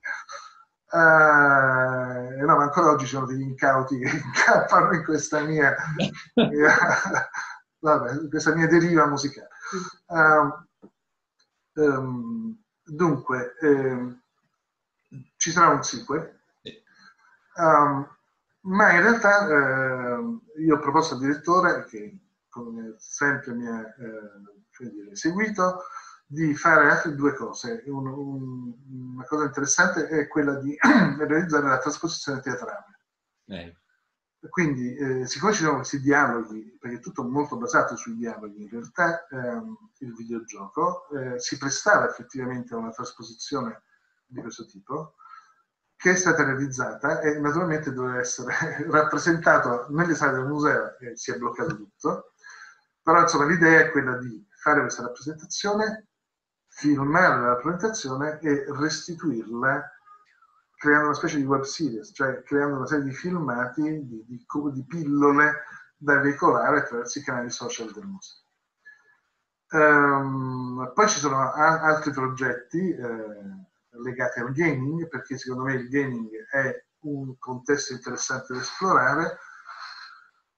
[0.89, 5.75] Uh, no, ma ancora oggi ci sono degli incauti che incappano in questa mia,
[6.35, 6.73] mia
[7.79, 9.49] vabbè, questa mia deriva musicale.
[10.05, 14.15] Uh, um, dunque, eh,
[15.35, 16.35] ci sarà un sequel.
[17.55, 18.07] Um,
[18.61, 22.17] ma in realtà eh, io ho proposto al direttore, che
[22.49, 25.83] come sempre mi ha eh, seguito,
[26.29, 27.83] di fare altre due cose.
[27.87, 28.73] Un, un,
[29.13, 30.75] una cosa interessante è quella di
[31.17, 32.99] realizzare la trasposizione teatrale.
[33.45, 33.75] Eh.
[34.49, 38.69] Quindi, eh, siccome ci sono questi dialoghi, perché è tutto molto basato sui dialoghi, in
[38.69, 43.83] realtà ehm, il videogioco eh, si prestava effettivamente a una trasposizione
[44.25, 45.15] di questo tipo,
[45.95, 48.53] che è stata realizzata e naturalmente doveva essere
[48.89, 52.33] rappresentato nelle sale del museo e si è bloccato tutto.
[53.01, 56.07] Però insomma l'idea è quella di fare questa rappresentazione,
[56.77, 59.91] filmare la rappresentazione e restituirla
[60.75, 64.85] creando una specie di web series, cioè creando una serie di filmati, di, di, di
[64.85, 65.63] pillole
[65.97, 68.45] da veicolare attraverso i canali social del museo.
[69.69, 73.65] Um, poi ci sono a- altri progetti, eh,
[74.03, 79.39] legati al gaming, perché secondo me il gaming è un contesto interessante da esplorare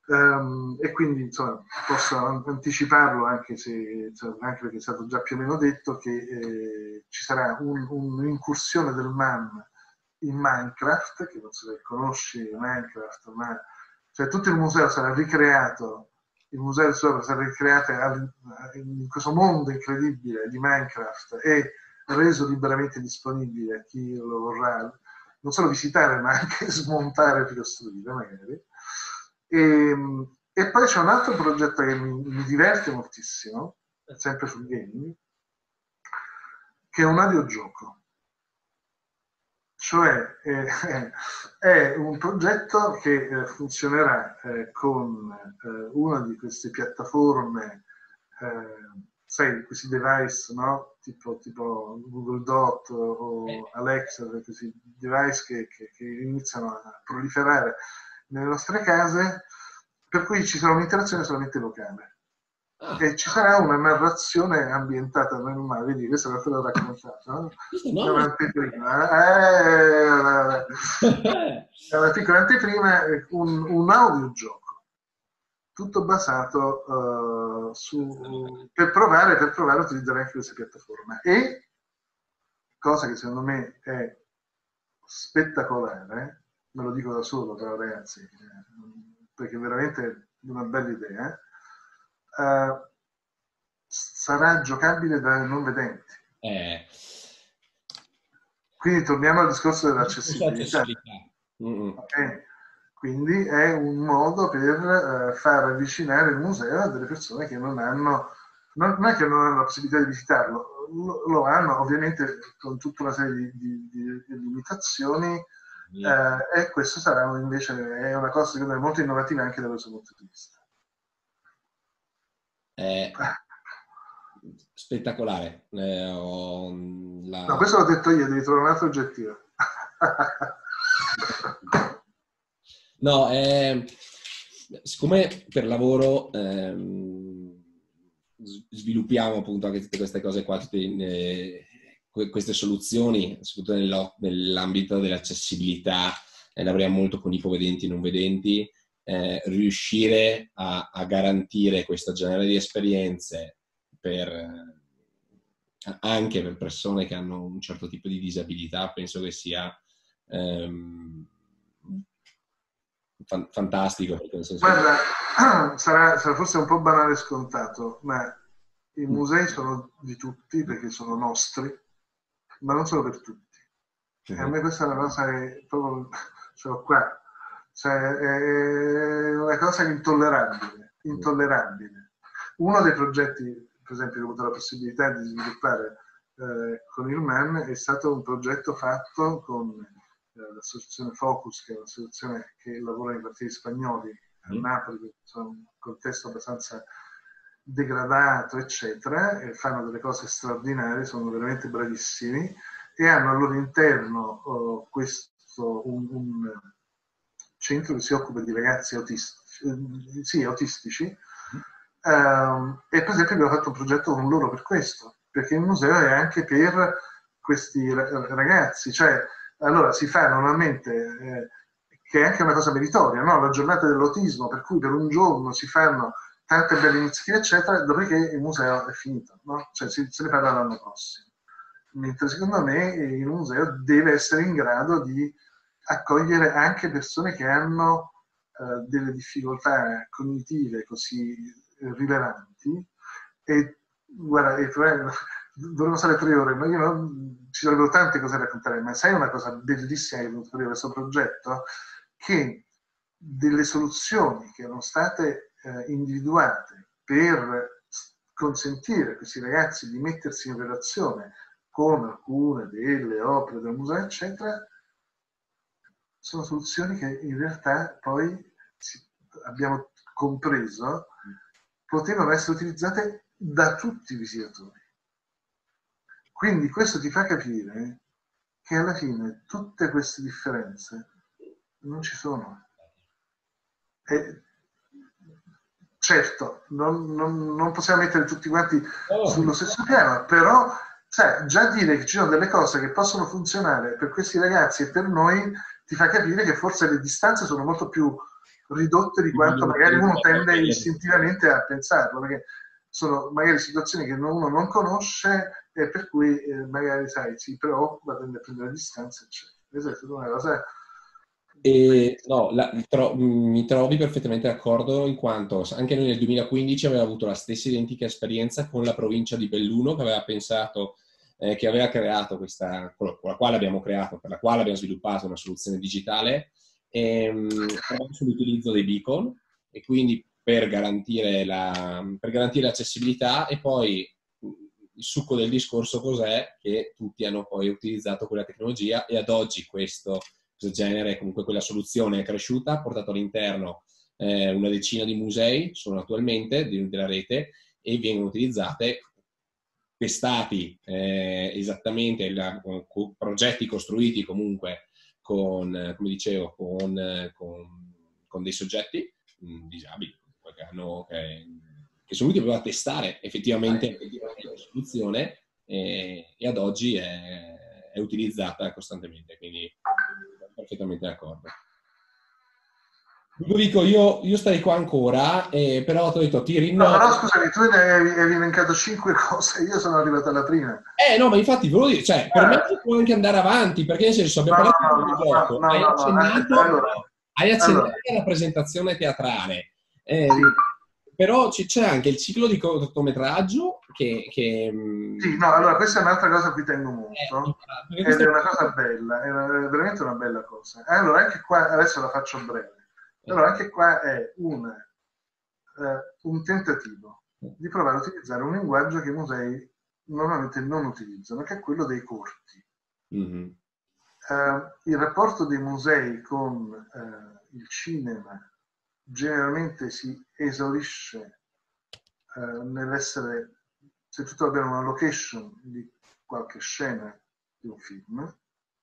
[0.10, 5.39] um, e quindi insomma, posso anticiparlo anche, se, anche perché è stato già più o
[5.39, 9.49] meno detto che eh, ci sarà un, un'incursione del MAN
[10.20, 13.60] in Minecraft, che non so se conosci Minecraft, ma
[14.12, 16.12] cioè, tutto il museo sarà ricreato,
[16.49, 17.91] il museo del sopra sarà ricreato
[18.74, 21.74] in questo mondo incredibile di Minecraft e
[22.07, 24.91] reso liberamente disponibile a chi lo vorrà
[25.41, 28.64] non solo visitare ma anche smontare e ricostruire magari.
[29.50, 33.78] E, ehm, e, poi c'è un altro progetto che mi, mi diverte moltissimo,
[34.16, 35.14] sempre sul gaming,
[36.89, 38.02] che è un audiogioco.
[39.76, 40.68] Cioè eh,
[41.60, 47.86] è un progetto che eh, funzionerà eh, con eh, una di queste piattaforme
[48.41, 50.97] eh, sai, questi device, no?
[51.02, 53.70] Tipo, tipo Google Dot o.
[53.74, 57.76] Alexa, questi device che, che, che iniziano a proliferare
[58.30, 59.46] nelle nostre case,
[60.08, 62.18] per cui ci sarà un'interazione solamente locale.
[62.82, 62.98] Ah.
[62.98, 67.52] E ci sarà una narrazione ambientata nel mare, vedi, questa è te l'ho raccontata, no?
[67.92, 68.14] no.
[68.14, 69.10] Un'anteprima,
[69.60, 70.66] eh,
[71.90, 73.02] è una piccola anteprima,
[73.32, 74.84] un, un audiogioco,
[75.74, 81.20] tutto basato uh, su, per provare, per provare a utilizzare anche queste piattaforme.
[81.24, 81.70] E,
[82.78, 84.18] cosa che secondo me è
[85.06, 86.39] spettacolare,
[86.72, 88.28] me lo dico da solo però ragazzi,
[89.34, 91.39] perché è veramente una bella idea,
[92.38, 92.88] uh,
[93.86, 96.13] sarà giocabile dai non vedenti.
[96.39, 96.88] Eh.
[98.78, 100.84] Quindi torniamo al discorso dell'accessibilità.
[101.57, 102.43] Okay.
[102.93, 107.78] Quindi è un modo per uh, far avvicinare il museo a delle persone che non
[107.80, 108.32] hanno,
[108.76, 112.78] non, non è che non hanno la possibilità di visitarlo, lo, lo hanno ovviamente con
[112.78, 115.41] tutta una serie di, di, di limitazioni
[115.94, 119.90] eh, e questo sarà invece è una cosa secondo me molto innovativa anche da questo
[119.90, 120.58] punto di vista.
[122.76, 123.12] Eh,
[124.74, 125.66] spettacolare.
[125.72, 127.46] Eh, la...
[127.46, 129.38] No, questo l'ho detto io, devi trovare un altro oggettivo.
[133.00, 133.86] no, eh,
[134.84, 137.30] siccome per lavoro ehm,
[138.70, 141.66] sviluppiamo appunto anche tutte queste cose qua, tutte, eh,
[142.30, 146.13] queste soluzioni, soprattutto nell'ambito dell'accessibilità,
[146.53, 148.70] eh, lavoriamo molto con ipovedenti e non vedenti,
[149.03, 153.57] eh, riuscire a, a, garantire questo genere di esperienze
[153.99, 159.76] per, eh, anche per persone che hanno un certo tipo di disabilità, penso che sia
[160.28, 161.26] ehm,
[163.26, 164.20] fan, fantastico.
[164.59, 164.97] Guarda,
[165.78, 168.22] sarà, sarà forse un po' banale scontato, ma
[168.93, 171.67] i musei sono di tutti perché sono nostri
[172.62, 173.57] ma non solo per tutti.
[174.24, 174.34] Sì.
[174.34, 176.10] E a me questa è una cosa che proprio
[176.64, 177.22] l'ho qua,
[177.74, 182.12] cioè è una cosa intollerabile, intollerabile.
[182.57, 183.43] Uno dei progetti,
[183.82, 185.97] per esempio, che ho avuto la possibilità di sviluppare
[186.36, 191.78] eh, con il MEN è stato un progetto fatto con eh, l'associazione Focus, che è
[191.78, 194.60] un'associazione che lavora in quartieri spagnoli a mm.
[194.60, 196.84] Napoli, che sono un contesto abbastanza
[197.72, 202.55] degradato, eccetera, e fanno delle cose straordinarie, sono veramente bravissimi
[202.95, 206.51] e hanno al loro interno uh, questo, un, un,
[207.57, 213.53] centro che si occupa di ragazzi autistici, eh, sì, autistici uh, e per esempio abbiamo
[213.53, 216.97] fatto un progetto con loro per questo, perché il museo è anche per
[217.39, 219.22] questi ragazzi, cioè
[219.59, 221.47] allora si fa normalmente eh,
[222.09, 223.39] che è anche una cosa meritoria, no?
[223.39, 226.13] la giornata dell'autismo, per cui per un giorno si fanno
[226.50, 229.70] tante belle iniziative, eccetera, dopodiché il museo è finito, no?
[229.72, 231.28] cioè si, se ne parla l'anno prossimo.
[231.93, 235.32] Mentre secondo me il museo deve essere in grado di
[235.89, 238.14] accogliere anche persone che hanno
[238.58, 241.36] eh, delle difficoltà cognitive così
[241.82, 242.84] rilevanti
[243.43, 244.72] e guarda, e,
[245.54, 249.14] dovremmo stare tre ore, ma io non, ci sarebbero tante cose da raccontare, ma sai
[249.14, 251.64] una cosa bellissima che è venuta fuori da questo progetto?
[252.18, 252.66] Che
[253.16, 257.82] delle soluzioni che erano state eh, individuate per
[258.34, 261.34] consentire a questi ragazzi di mettersi in relazione
[261.70, 264.66] con alcune delle opere del museo, eccetera,
[266.18, 268.53] sono soluzioni che in realtà poi
[269.45, 271.07] abbiamo compreso
[271.86, 274.80] potevano essere utilizzate da tutti i visitatori.
[276.32, 278.01] Quindi questo ti fa capire
[278.62, 281.10] che alla fine tutte queste differenze
[281.80, 282.68] non ci sono.
[284.03, 284.43] E
[286.10, 289.28] certo, non, non, non, possiamo mettere tutti quanti oh.
[289.28, 290.76] sullo stesso piano, però
[291.07, 294.89] sai, già dire che ci sono delle cose che possono funzionare per questi ragazzi e
[294.89, 295.53] per noi
[295.86, 298.16] ti fa capire che forse le distanze sono molto più
[298.70, 302.45] ridotte di quanto magari uno tende istintivamente a pensarlo, perché
[302.89, 308.18] sono magari situazioni che uno non conosce e per cui eh, magari sai, si preoccupa,
[308.18, 309.60] tende a prendere distanze, eccetera.
[309.70, 310.66] È una cosa
[311.62, 317.07] e, no, la, tro, mi trovi perfettamente d'accordo in quanto anche noi nel 2015 avevamo
[317.07, 320.95] avuto la stessa identica esperienza con la provincia di Belluno che aveva pensato,
[321.38, 325.26] eh, che aveva creato questa, con la quale abbiamo creato, per la quale abbiamo sviluppato
[325.26, 326.51] una soluzione digitale
[326.89, 327.68] ehm,
[328.12, 329.34] sull'utilizzo dei beacon
[329.72, 336.57] e quindi per garantire, la, per garantire l'accessibilità e poi il succo del discorso cos'è?
[336.60, 340.20] Che tutti hanno poi utilizzato quella tecnologia e ad oggi questo
[340.60, 343.84] questo genere, comunque quella soluzione è cresciuta, ha portato all'interno
[344.18, 347.51] eh, una decina di musei, sono attualmente della rete,
[347.82, 348.99] e vengono utilizzate
[349.95, 354.89] testati eh, esattamente, la, con progetti costruiti comunque
[355.22, 357.93] con, come dicevo, con, con,
[358.28, 360.14] con dei soggetti mh, disabili
[360.55, 361.45] che, hanno, che,
[362.03, 363.97] che, sono venuti a testare effettivamente
[364.41, 367.57] la soluzione e, e ad oggi è,
[367.93, 369.72] è utilizzata costantemente, quindi
[370.60, 371.47] perfettamente d'accordo.
[373.38, 376.91] Ludovico, io, io starei qua ancora, eh, però ti ho detto, ti rinnovo.
[376.91, 380.82] No, però scusami, tu ne hai, hai elencato cinque cose, io sono arrivato alla prima.
[380.95, 382.47] Eh no, ma infatti volevo dire, cioè, per eh.
[382.47, 385.18] me si può anche andare avanti, perché nel senso abbiamo no, parlato no, di no,
[385.18, 387.97] gioco, no, hai accennato, allora, hai accennato allora.
[388.10, 389.72] alla presentazione teatrale.
[390.03, 390.41] Eh, sì.
[391.16, 394.28] Però c'è anche il ciclo di cortometraggio che...
[394.32, 397.58] che mm, sì, no, allora questa è un'altra cosa a cui tengo molto,
[397.96, 400.84] eh, ed è una cosa bella, è, una, è veramente una bella cosa.
[400.86, 402.76] Eh, allora anche qua, adesso la faccio breve,
[403.26, 409.10] allora anche qua è un, eh, un tentativo di provare a utilizzare un linguaggio che
[409.10, 409.72] i musei
[410.10, 412.66] normalmente non utilizzano, che è quello dei corti.
[413.16, 413.50] Mm-hmm.
[414.30, 418.38] Uh, il rapporto dei musei con uh, il cinema
[419.02, 421.40] generalmente si esaurisce
[422.36, 423.59] uh, nell'essere,
[424.10, 425.89] se tutto va bene, una location di
[426.26, 427.18] qualche scena
[427.60, 428.38] di un film.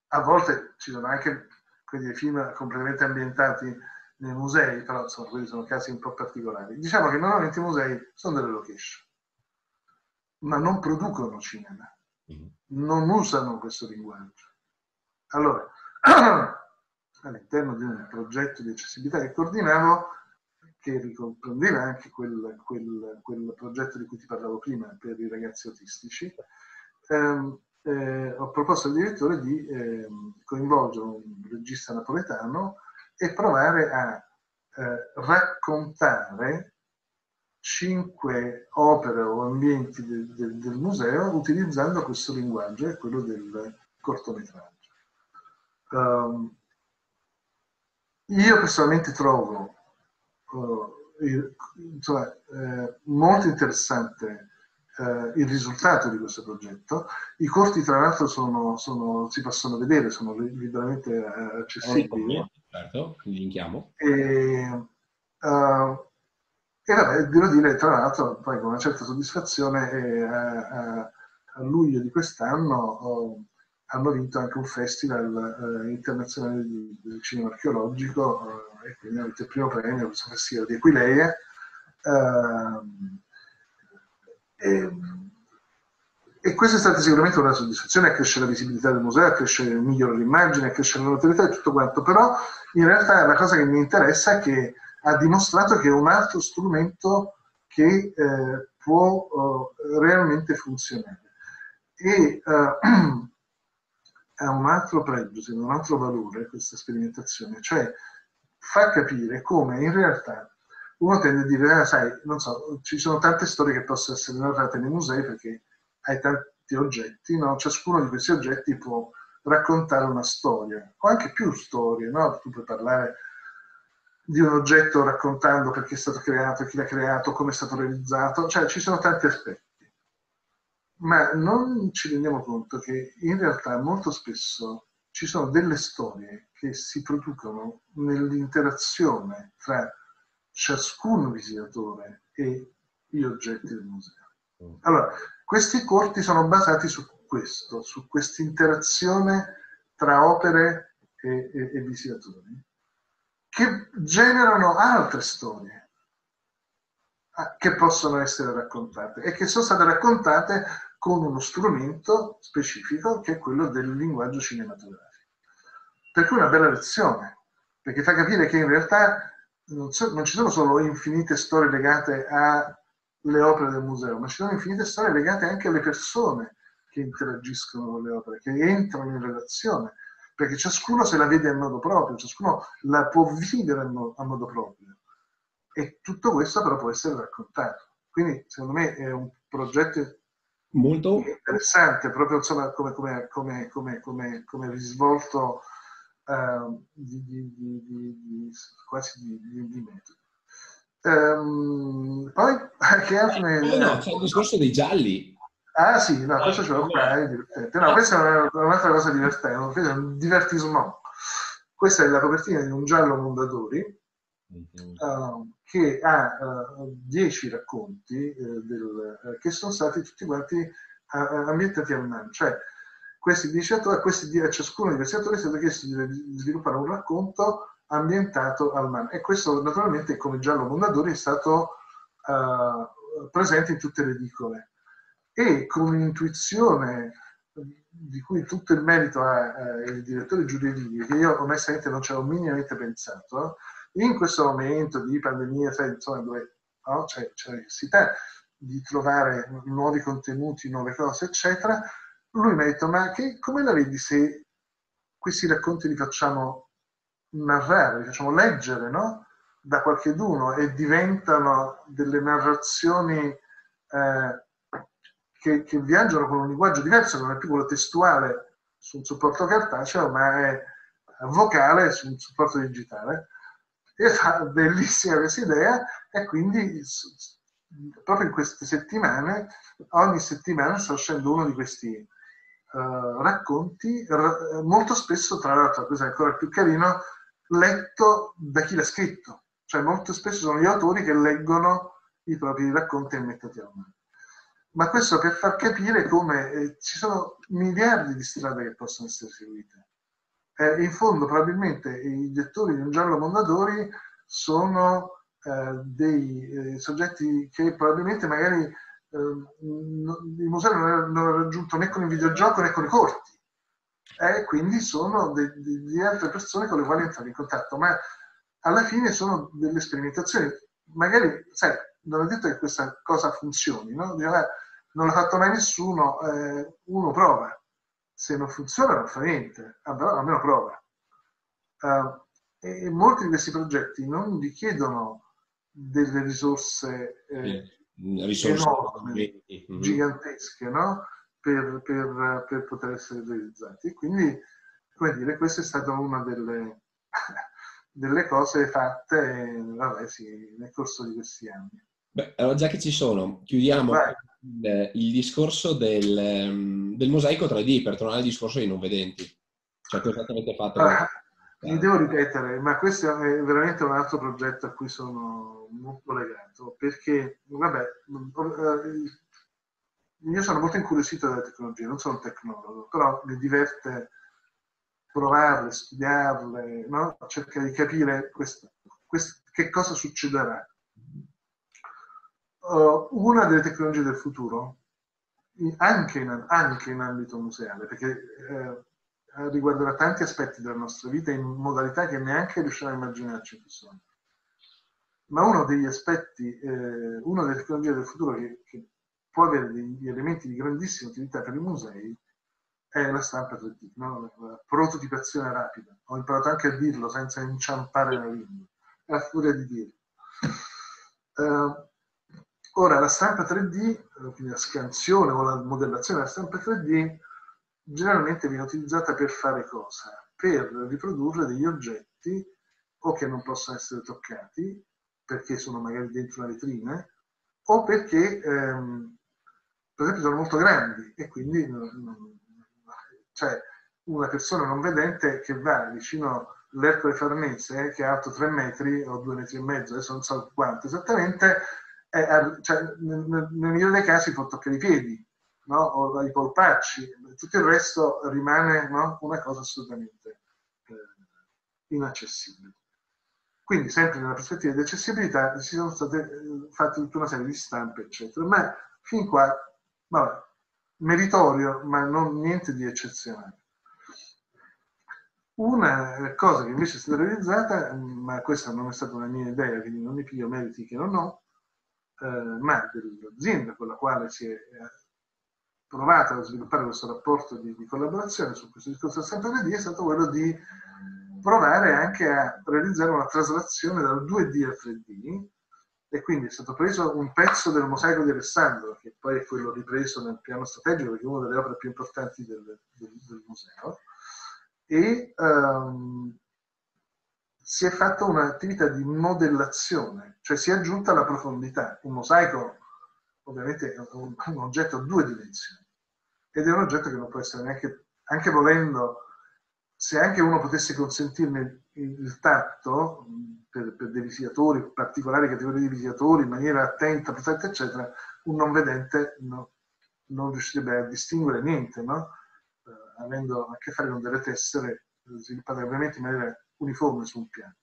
[0.08, 1.48] A volte ci sono anche
[1.84, 3.76] quindi, film completamente ambientati
[4.18, 6.78] nei musei, però insomma, quelli sono casi un po' particolari.
[6.78, 9.06] Diciamo che normalmente i musei sono delle location,
[10.38, 11.88] ma non producono cinema,
[12.32, 12.48] mm-hmm.
[12.68, 14.46] non usano questo linguaggio.
[15.28, 15.68] Allora,
[17.22, 20.08] all'interno di un progetto di accessibilità che coordinavo,
[20.86, 25.66] che ricomprendeva anche quel, quel, quel, progetto di cui ti parlavo prima per i ragazzi
[25.66, 26.32] autistici,
[27.08, 30.08] ehm, eh, ho proposto al direttore di eh,
[30.44, 32.76] coinvolgere un regista napoletano
[33.16, 36.74] e provare a eh, raccontare
[37.58, 44.90] cinque opere o ambienti del, del, del, museo utilizzando questo linguaggio, quello del cortometraggio.
[45.90, 46.56] Um,
[48.26, 49.75] io personalmente trovo
[50.52, 54.50] uh, il, insomma, eh, molto interessante
[54.98, 57.06] eh, il risultato di questo progetto.
[57.38, 62.44] I corti, tra l'altro, sono, sono, si possono vedere, sono liberamente eh, accessibili.
[62.68, 63.92] Certo, li linkiamo.
[63.96, 64.68] E,
[65.40, 66.06] uh,
[66.88, 72.00] e vabbè, devo dire, tra l'altro, poi con una certa soddisfazione, eh, a, a, luglio
[72.00, 73.44] di quest'anno oh,
[73.86, 79.42] hanno vinto anche un festival eh, internazionale di, di, cinema archeologico eh, e quindi vinto
[79.42, 81.34] il primo premio, questo festival di Aquileia.
[82.02, 83.18] Uh,
[84.56, 84.90] e,
[86.40, 90.68] e, questa è stata sicuramente una soddisfazione, accresce la visibilità del museo, accresce, migliora l'immagine,
[90.68, 92.36] accresce la notorietà e tutto quanto, però
[92.74, 96.40] in realtà la cosa che mi interessa è che ha dimostrato che è un altro
[96.40, 97.34] strumento
[97.66, 101.22] che eh, può uh, realmente funzionare.
[101.96, 103.28] E uh,
[104.38, 107.92] ha un altro pregio, un altro valore questa sperimentazione, cioè
[108.66, 110.50] fa capire come in realtà
[110.98, 114.38] uno tende a dire, ah, sai, non so, ci sono tante storie che possono essere
[114.38, 115.62] narrate nei musei perché
[116.02, 117.56] hai tanti oggetti, no?
[117.56, 119.08] ciascuno di questi oggetti può
[119.42, 122.38] raccontare una storia, o anche più storie, no?
[122.38, 123.16] tu puoi parlare
[124.24, 128.48] di un oggetto raccontando perché è stato creato, chi l'ha creato, come è stato realizzato,
[128.48, 129.64] cioè ci sono tanti aspetti.
[130.98, 136.74] Ma non ci rendiamo conto che in realtà molto spesso ci sono delle storie che
[136.74, 139.90] si producono nell'interazione tra
[140.50, 142.74] ciascun visitatore e
[143.06, 144.34] gli oggetti del museo.
[144.62, 144.74] Mm.
[144.82, 145.10] Allora,
[145.42, 149.54] questi corti sono basati su questo, su questa interazione
[149.94, 152.62] tra opere e, e, e visitatori,
[153.48, 155.92] che generano altre storie
[157.30, 160.66] ah, che possono essere raccontate e che sono state raccontate
[160.98, 165.05] con uno strumento specifico che è quello del linguaggio cinematografico.
[166.16, 167.40] Per cui una bella lezione,
[167.82, 169.30] perché fa capire che in realtà
[169.64, 174.36] non, so, non, ci sono solo infinite storie legate alle opere del museo, ma ci
[174.36, 176.56] sono infinite storie legate anche alle persone
[176.88, 179.92] che interagiscono con le opere, che entrano in relazione,
[180.34, 184.24] perché ciascuno se la vede a modo proprio, ciascuno la può vivere a modo, a
[184.24, 184.96] modo proprio.
[185.74, 187.88] E tutto questo però può essere raccontato.
[188.10, 190.20] Quindi secondo me è un progetto
[190.70, 195.60] molto interessante, proprio insomma, come, come, come, come, come risvolto
[196.26, 198.50] uh, di, di, di,
[198.88, 200.18] quasi di, metodo.
[201.02, 202.56] Um, poi
[203.06, 203.60] che altro ne...
[203.60, 205.34] No, no, c'è il discorso dei gialli.
[205.78, 207.78] Ah sì, no, questo ce l'ho qua, è divertente.
[207.78, 210.94] No, questa è un'altra cosa divertente, è un divertissement.
[211.74, 213.80] Questa è la copertina di un giallo Mondadori,
[214.48, 220.70] uh, che ha uh, dieci racconti uh, del, che sono stati tutti quanti
[221.08, 222.56] ambientati al NAN, cioè
[223.26, 226.86] questi dieci attori, questi, a ciascuno di questi attori è stato chiesto di sviluppare un
[226.86, 229.08] racconto ambientato al man.
[229.10, 231.70] E questo naturalmente, come Giallo Mondadori, è stato
[232.24, 234.70] uh, presente in tutte le edicole.
[235.32, 237.14] E con un'intuizione
[237.88, 242.12] di cui tutto il merito ha eh, il direttore Giuliani, che io onestamente non ci
[242.12, 243.56] avevo minimamente pensato,
[243.94, 248.12] in questo momento di pandemia, sai, insomma, dove no, c'è, c'è necessità
[248.56, 251.82] di trovare nuovi contenuti, nuove cose, eccetera,
[252.42, 254.46] lui mi ha detto, ma che, come la vedi se
[255.18, 256.68] questi racconti li facciamo
[257.30, 259.26] narrare, li facciamo leggere, no?
[259.60, 264.44] Da qualcheduno e diventano delle narrazioni eh,
[265.32, 269.46] che, che, viaggiano con un linguaggio diverso, non è più quello testuale su un supporto
[269.46, 270.62] cartaceo, ma è
[271.22, 273.28] vocale su un supporto digitale.
[273.96, 276.82] E fa bellissima questa idea e quindi
[278.04, 279.48] proprio in queste settimane,
[279.90, 282.06] ogni settimana sta uscendo uno di questi
[282.72, 287.00] uh, racconti, r- molto spesso, tra l'altro, questo è ancora più carino,
[287.48, 289.42] letto da chi l'ha scritto.
[289.64, 291.94] Cioè molto spesso sono gli autori che leggono
[292.24, 293.94] i propri racconti ammettati a mano.
[294.72, 299.30] Ma questo per far capire come eh, ci sono miliardi di strade che possono essere
[299.30, 299.88] seguite.
[300.54, 303.90] Eh, in fondo probabilmente i lettori di un giallo Mondadori
[304.24, 308.70] sono eh, dei eh, soggetti che probabilmente magari
[309.10, 313.34] il museo non ha raggiunto né con il videogioco né con i corti
[314.18, 317.96] e quindi sono di altre persone con le quali entrare in contatto, ma
[318.60, 320.50] alla fine sono delle sperimentazioni.
[320.94, 324.14] Magari, sai, non è detto che questa cosa funzioni, no?
[324.14, 327.60] Non l'ha fatto mai nessuno, eh, uno prova.
[328.14, 330.82] Se non funziona non fa niente, però almeno prova.
[331.82, 332.24] Uh,
[332.58, 335.26] e molti di questi progetti non richiedono
[335.70, 339.80] delle risorse eh, risorse enormi, mm-hmm.
[339.80, 341.04] gigantesche, no?
[341.46, 343.92] per, per, per, poter essere realizzati.
[343.92, 344.36] Quindi,
[344.96, 346.80] come dire, questa è stata una delle,
[347.92, 351.84] delle cose fatte vabbè, sì, nel corso di questi anni.
[352.10, 357.82] Beh, allora già che ci sono, chiudiamo il, il, discorso del, ehm, del, mosaico 3D
[357.82, 359.24] per tornare al discorso dei non vedenti.
[359.82, 360.80] Cioè, cosa avete fatto?
[360.80, 361.08] Ah,
[361.60, 366.74] mi devo ripetere, ma questo è veramente un altro progetto a cui sono molto legato,
[366.78, 373.36] perché, vabbè, eh, io sono molto incuriosito dalle tecnologie, non sono un tecnologo, però mi
[373.36, 374.10] diverte
[375.12, 377.16] provarle, studiarle, no?
[377.28, 378.72] cercare di capire questo,
[379.06, 380.66] questo, che cosa succederà.
[382.60, 384.78] Uh, una delle tecnologie del futuro,
[385.78, 388.84] anche in, anche in ambito museale, perché eh,
[389.50, 393.86] riguarderà tanti aspetti della nostra vita in modalità che neanche riusciamo a immaginarci in questo
[393.86, 394.14] momento.
[395.28, 398.88] Ma uno degli aspetti, eh, una delle tecnologie del futuro che, che,
[399.30, 402.18] può avere degli elementi di grandissima utilità per i musei
[402.88, 404.32] è la stampa 3D, no?
[404.38, 405.94] la prototipazione rapida.
[406.04, 408.64] Ho imparato anche a dirlo senza inciampare la lingua,
[409.04, 409.94] è la furia di dirlo.
[411.34, 417.18] Uh, ora, la stampa 3D, eh, quindi la scansione o la modellazione della stampa 3D,
[417.82, 420.26] generalmente viene utilizzata per fare cosa?
[420.34, 422.42] Per riprodurre degli oggetti
[423.00, 424.82] o che non possono essere toccati
[425.26, 427.06] perché sono magari dentro una vetrina
[427.68, 429.16] o perché ehm,
[429.94, 432.38] per esempio sono molto grandi e quindi non,
[433.32, 433.60] cioè
[434.04, 439.18] una persona non vedente che va vicino all'Ercole Farnese che è alto 3 metri o
[439.18, 441.60] 2 metri e mezzo, adesso non so quanto esattamente,
[442.08, 442.26] è,
[442.60, 445.26] cioè, nel, nel migliore dei casi può toccare i piedi
[445.66, 445.80] no?
[445.80, 449.18] o dai polpacci, tutto il resto rimane no?
[449.22, 450.40] una cosa assolutamente
[450.86, 452.74] eh, inaccessibile.
[453.66, 457.52] Quindi, sempre nella prospettiva di accessibilità, si sono state eh, fatte tutta una serie di
[457.52, 458.46] stampe, eccetera.
[458.46, 459.52] Ma fin qua,
[460.06, 460.40] vabbè,
[460.98, 463.58] meritorio, ma non niente di eccezionale.
[465.54, 469.80] Una cosa che invece è stata realizzata, ma questa non è stata una mia idea,
[469.80, 471.42] quindi non mi piglio meriti che non ho,
[472.20, 474.56] eh, ma dell'azienda con la quale si è
[475.88, 480.28] provato a sviluppare questo rapporto di, di collaborazione su questo discorso 3D è stato quello
[480.28, 480.56] di
[481.46, 485.46] provare anche a realizzare una traslazione dal 2D al 3D
[486.08, 489.70] e quindi è stato preso un pezzo del mosaico di Alessandro, che poi è quello
[489.70, 494.00] ripreso nel piano strategico, perché è una delle opere più importanti del, del, del museo,
[494.86, 496.36] e um,
[497.62, 502.00] si è fatta un'attività di modellazione, cioè si è aggiunta la profondità.
[502.02, 502.78] Un mosaico
[503.44, 505.84] ovviamente è un, un oggetto a due dimensioni
[506.50, 509.25] ed è un oggetto che non può essere neanche, anche volendo,
[509.96, 513.26] se anche uno potesse consentirne il, tatto
[513.70, 518.12] per, per, dei visitatori, particolari categorie di visitatori, in maniera attenta, protetta, eccetera,
[518.44, 519.72] un non vedente no,
[520.26, 522.30] non riuscirebbe a distinguere niente, no?
[522.84, 527.48] eh, avendo a che fare con delle tessere sviluppate ovviamente in maniera uniforme su un
[527.48, 527.76] piano.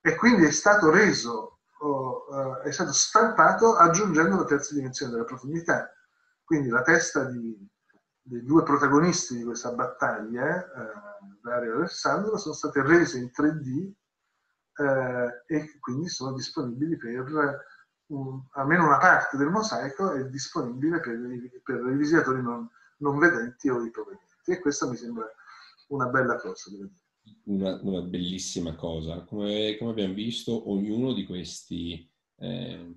[0.00, 5.24] E quindi è stato reso, oh, eh, è stato stampato aggiungendo la terza dimensione della
[5.24, 5.92] profondità.
[6.44, 7.68] Quindi la testa di,
[8.22, 10.92] dei due protagonisti di questa battaglia, eh,
[11.42, 13.92] Dario e Alessandro, sono state rese in 3D
[14.74, 17.60] eh, e quindi sono disponibili per
[18.06, 21.18] un, almeno una parte del mosaico è disponibile per,
[21.62, 22.68] per i visitatori non,
[22.98, 25.26] non, vedenti o ipovedenti e questa mi sembra
[25.88, 26.70] una bella cosa.
[27.44, 29.22] Una, una, bellissima cosa.
[29.24, 32.94] Come, come, abbiamo visto, ognuno di questi, eh,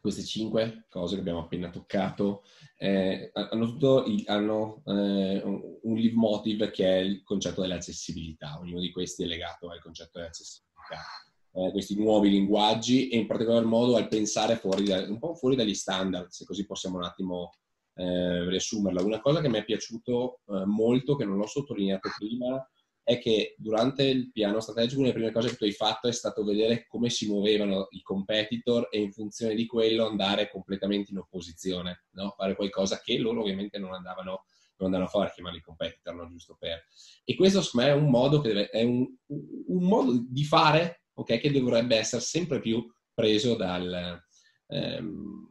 [0.00, 2.44] queste cinque cose che abbiamo appena toccato
[2.78, 8.58] eh, hanno, tutto il, hanno eh, un leitmotiv che è il concetto dell'accessibilità.
[8.60, 10.66] Ognuno di questi è legato al concetto dell'accessibilità
[11.56, 15.56] eh, questi nuovi linguaggi e in particolar modo al pensare fuori da, un po' fuori
[15.56, 17.54] dagli standard, se così possiamo un attimo
[17.94, 19.02] eh, riassumerla.
[19.02, 22.70] Una cosa che mi è piaciuto eh, molto, che non ho sottolineato prima,
[23.06, 26.12] è che durante il piano strategico una delle prime cose che tu hai fatto è
[26.12, 31.18] stato vedere come si muovevano i competitor e in funzione di quello andare completamente in
[31.18, 32.34] opposizione, no?
[32.36, 34.46] fare qualcosa che loro ovviamente non andavano,
[34.78, 36.28] non andavano a fare, chiamarli competitor, no?
[36.28, 36.82] giusto per.
[37.22, 41.38] E questo secondo me è un modo, deve, è un, un modo di fare okay,
[41.38, 42.84] che dovrebbe essere sempre più
[43.14, 44.20] preso, dal,
[44.66, 45.48] ehm,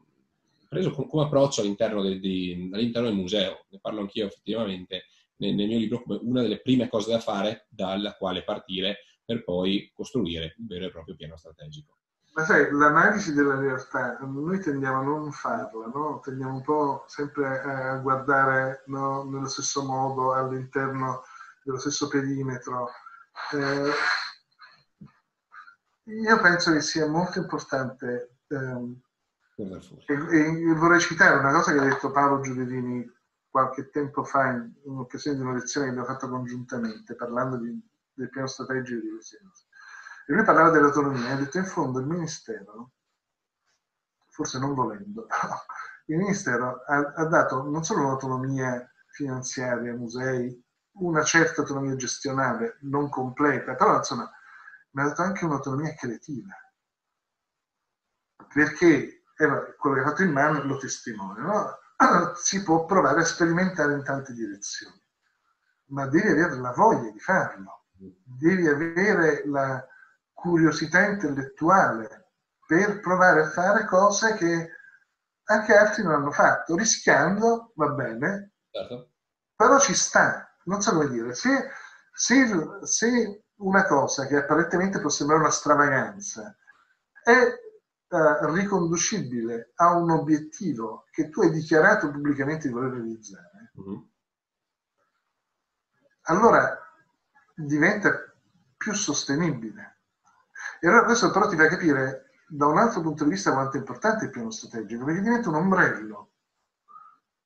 [0.68, 3.65] preso come approccio all'interno del, di, all'interno del, museo.
[3.69, 5.06] Ne parlo anch'io effettivamente
[5.38, 9.44] nel, nel, mio libro come una delle prime cose da fare dalla quale partire per
[9.44, 11.98] poi costruire un vero e proprio piano strategico.
[12.36, 16.20] Ma sai, l'analisi della realtà, noi tendiamo a non farla, no?
[16.22, 19.24] tendiamo un po' sempre a guardare no?
[19.24, 21.24] nello stesso modo, all'interno
[21.64, 22.90] dello stesso perimetro.
[23.53, 23.91] Eh,
[26.12, 29.02] io penso che sia molto importante, ehm,
[29.56, 33.10] e, e, vorrei citare una cosa che ha detto Paolo Giuliani
[33.56, 37.82] qualche tempo fa in, in occasione di una lezione che abbiamo fatto congiuntamente, parlando di,
[38.14, 39.38] del piano strategico di cose.
[40.27, 42.91] E lui parlava dell'autonomia, ha detto in fondo il Ministero,
[44.27, 45.27] forse non volendo,
[46.07, 50.61] il Ministero ha, ha dato non solo un'autonomia finanziaria ai musei,
[50.98, 54.30] una certa autonomia gestionale, non completa, però insomma
[54.91, 56.53] mi ha dato anche un'autonomia creativa.
[58.53, 61.84] Perché eh, quello che ha fatto il man lo testimonia, no?
[62.35, 65.01] Si può provare a sperimentare in tante direzioni,
[65.88, 69.85] ma devi avere la voglia di farlo, devi avere la
[70.34, 72.31] curiosità intellettuale
[72.67, 74.72] per provare a fare cose che
[75.45, 79.11] anche altri non hanno fatto, rischiando, va bene, certo.
[79.55, 81.69] però ci sta, non so come dire, se,
[82.11, 82.47] se,
[82.84, 86.55] se una cosa che apparentemente può sembrare una stravaganza
[87.23, 87.63] è
[88.16, 94.02] eh, riconducibile a un obiettivo che tu hai dichiarato pubblicamente di voler realizzare, mm-hmm.
[96.24, 96.80] allora
[97.54, 98.34] diventa
[98.78, 99.98] più sostenibile.
[100.80, 103.80] E allora questo però ti fa capire da un altro punto di vista quanto è
[103.80, 106.30] importante il piano strategico, perché diventa un ombrello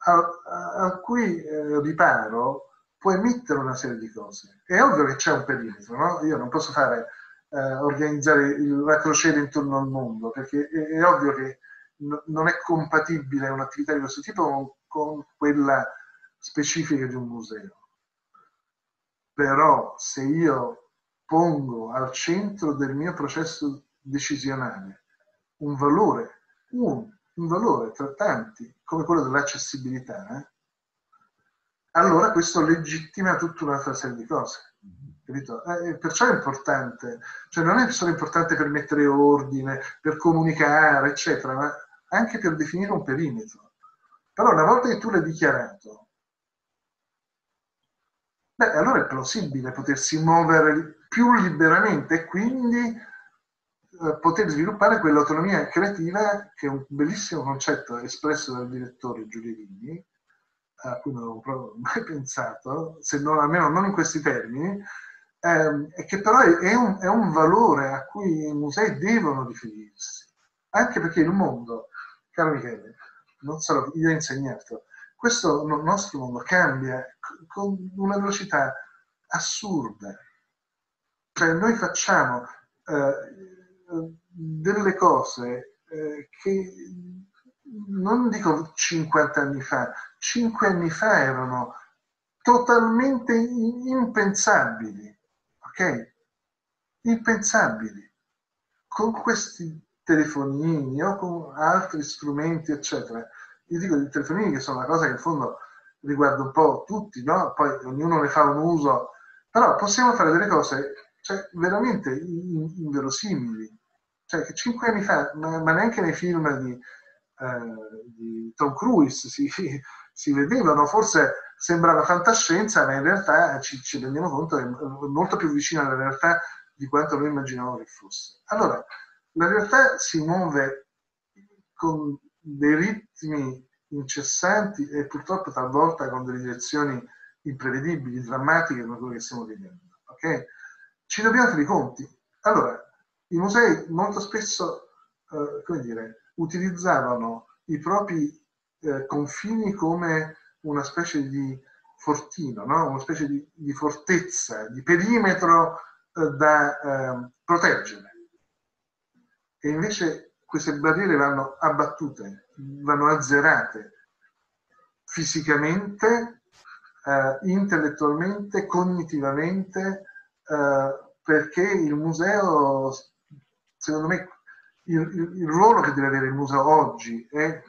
[0.02, 4.62] al cui eh, riparo puoi mettere una serie di cose.
[4.66, 6.26] È ovvio che c'è un perimetro, no?
[6.26, 7.08] Io non posso fare,
[7.50, 11.60] eh, organizzare la crociera intorno al mondo, perché è, è ovvio che
[11.98, 15.86] n- non è compatibile un'attività di questo tipo con, con quella
[16.38, 17.78] specifica di un museo.
[19.34, 20.92] Però se io
[21.26, 25.04] pongo al centro del mio processo decisionale
[25.58, 30.50] un valore, un, un valore tra tanti, come quello dell'accessibilità, eh,
[31.92, 34.60] allora questo legittima tutta un'altra serie di cose.
[35.30, 35.64] Capito?
[35.64, 37.20] Eh, perciò è importante,
[37.50, 41.72] cioè non è solo importante per mettere ordine, per comunicare, eccetera, ma
[42.08, 43.74] anche per definire un perimetro.
[44.34, 46.08] Però una volta che tu l'hai dichiarato,
[48.56, 56.52] beh, allora è plausibile potersi muovere più liberamente e quindi eh, poter sviluppare quell'autonomia creativa
[56.56, 60.04] che è un bellissimo concetto espresso dal direttore Giulierini,
[60.86, 64.84] a cui non avevo mai pensato, se non, almeno non in questi termini,
[65.40, 70.26] ehm, e che però è un, è un, valore a cui i musei devono riferirsi,
[70.70, 71.90] anche perché il mondo,
[72.32, 72.96] caro Michele,
[73.42, 74.84] non solo io ho insegnato,
[75.16, 77.06] questo nostro mondo cambia
[77.48, 78.74] con una velocità
[79.28, 80.18] assurda.
[81.34, 82.46] Cioè noi facciamo
[82.86, 83.14] eh,
[84.28, 86.74] delle cose eh, che
[87.88, 91.74] non dico 50 anni fa, 5 anni fa erano
[92.42, 95.09] totalmente impensabili,
[97.02, 98.08] Impensabili.
[98.88, 103.26] Con questi telefonini o con altri strumenti, eccetera,
[103.68, 105.58] io dico i telefonini che sono una cosa che in fondo
[106.02, 107.54] riguarda un po' tutti, no?
[107.54, 109.12] Poi ognuno ne fa un uso,
[109.50, 113.78] però possiamo fare delle cose cioè, veramente inverosimili.
[114.26, 119.28] Cioè, che cinque anni fa, ma, ma neanche nei film di, eh, di Tom Cruise
[119.28, 119.50] si,
[120.14, 125.36] si, vedevano, forse sembrava fantascienza, ma in realtà ci, ci rendiamo conto che è molto
[125.36, 126.40] più vicina alla realtà
[126.74, 128.40] di quanto noi immaginavamo che fosse.
[128.46, 128.84] Allora,
[129.34, 130.88] la realtà si muove
[131.74, 137.04] con dei ritmi incessanti e purtroppo talvolta con delle direzioni
[137.42, 139.84] imprevedibili, drammatiche come quelle che stiamo vivendo.
[140.06, 140.46] Okay?
[141.06, 142.20] Ci dobbiamo fare i conti.
[142.42, 142.82] Allora,
[143.28, 144.92] i musei molto spesso,
[145.30, 148.30] eh, come dire, utilizzavano i propri
[148.82, 151.58] eh, confini come una specie di
[151.98, 152.90] fortino, no?
[152.90, 155.80] una specie di, di, fortezza, di perimetro
[156.14, 158.08] eh, da eh, proteggere.
[159.60, 163.94] E invece queste barriere vanno abbattute, vanno azzerate
[165.04, 166.44] fisicamente,
[167.06, 170.04] eh, intellettualmente, cognitivamente,
[170.44, 172.92] eh, perché il museo,
[173.76, 174.28] secondo me,
[174.84, 175.02] il,
[175.36, 177.62] il, ruolo che deve avere il museo oggi è,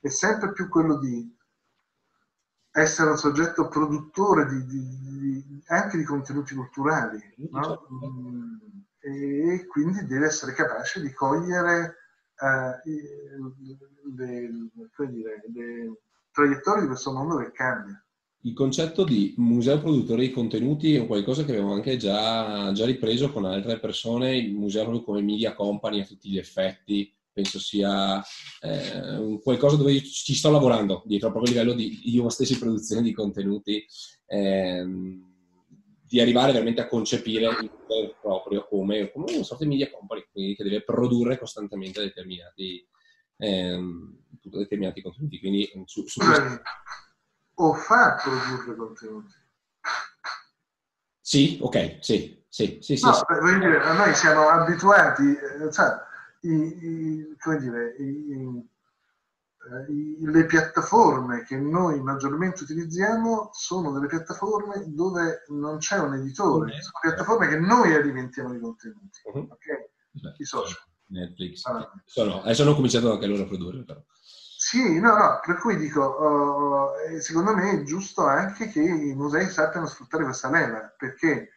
[0.00, 1.33] è sempre più quello di
[2.76, 4.88] essere un soggetto produttore di, di,
[5.44, 7.20] di, anche di contenuti culturali
[7.50, 7.62] no?
[7.62, 7.88] Certo.
[8.04, 8.54] Mm,
[8.98, 11.96] e quindi deve essere capace di cogliere
[12.40, 12.90] eh,
[14.16, 16.00] le, dire, le
[16.32, 18.02] traiettorie di questo mondo che cambia.
[18.40, 23.30] Il concetto di museo produttore di contenuti è qualcosa che abbiamo anche già, già ripreso
[23.30, 28.22] con altre persone, il museo proprio come media company a tutti gli effetti, penso sia
[28.60, 33.12] eh, qualcosa dove ci sto lavorando dietro, proprio a livello di io stessi produzione di
[33.12, 33.84] contenuti,
[34.26, 34.86] eh,
[36.06, 40.54] di arrivare veramente a concepire il proprio come, come una sorta di media company, quindi
[40.54, 42.86] che deve produrre costantemente determinati,
[43.38, 43.80] eh,
[44.40, 45.40] determinati contenuti.
[45.40, 46.62] Quindi su, su questo
[47.56, 49.34] o fa produrre contenuti.
[51.20, 52.96] Sì, ok, sì, sì, sì.
[52.96, 53.22] sì, no, sì.
[53.58, 55.96] Dire, noi siamo abituati, eh, cioè,
[56.44, 58.62] i, i, come dire, eh,
[60.20, 66.82] le piattaforme che noi maggiormente utilizziamo sono delle piattaforme dove non c'è un editore, okay.
[66.82, 69.48] sono piattaforme che noi alimentiamo i contenuti, uh-huh.
[69.50, 70.36] ok?
[70.38, 70.78] I social.
[71.06, 71.64] Netflix.
[71.64, 71.90] Ah.
[72.04, 74.02] Sono, adesso hanno cominciato anche loro a produrre, però.
[74.56, 79.48] Sì, no, no, per cui dico, uh, secondo me è giusto anche che i musei
[79.48, 81.50] sappiano sfruttare questa leva, perché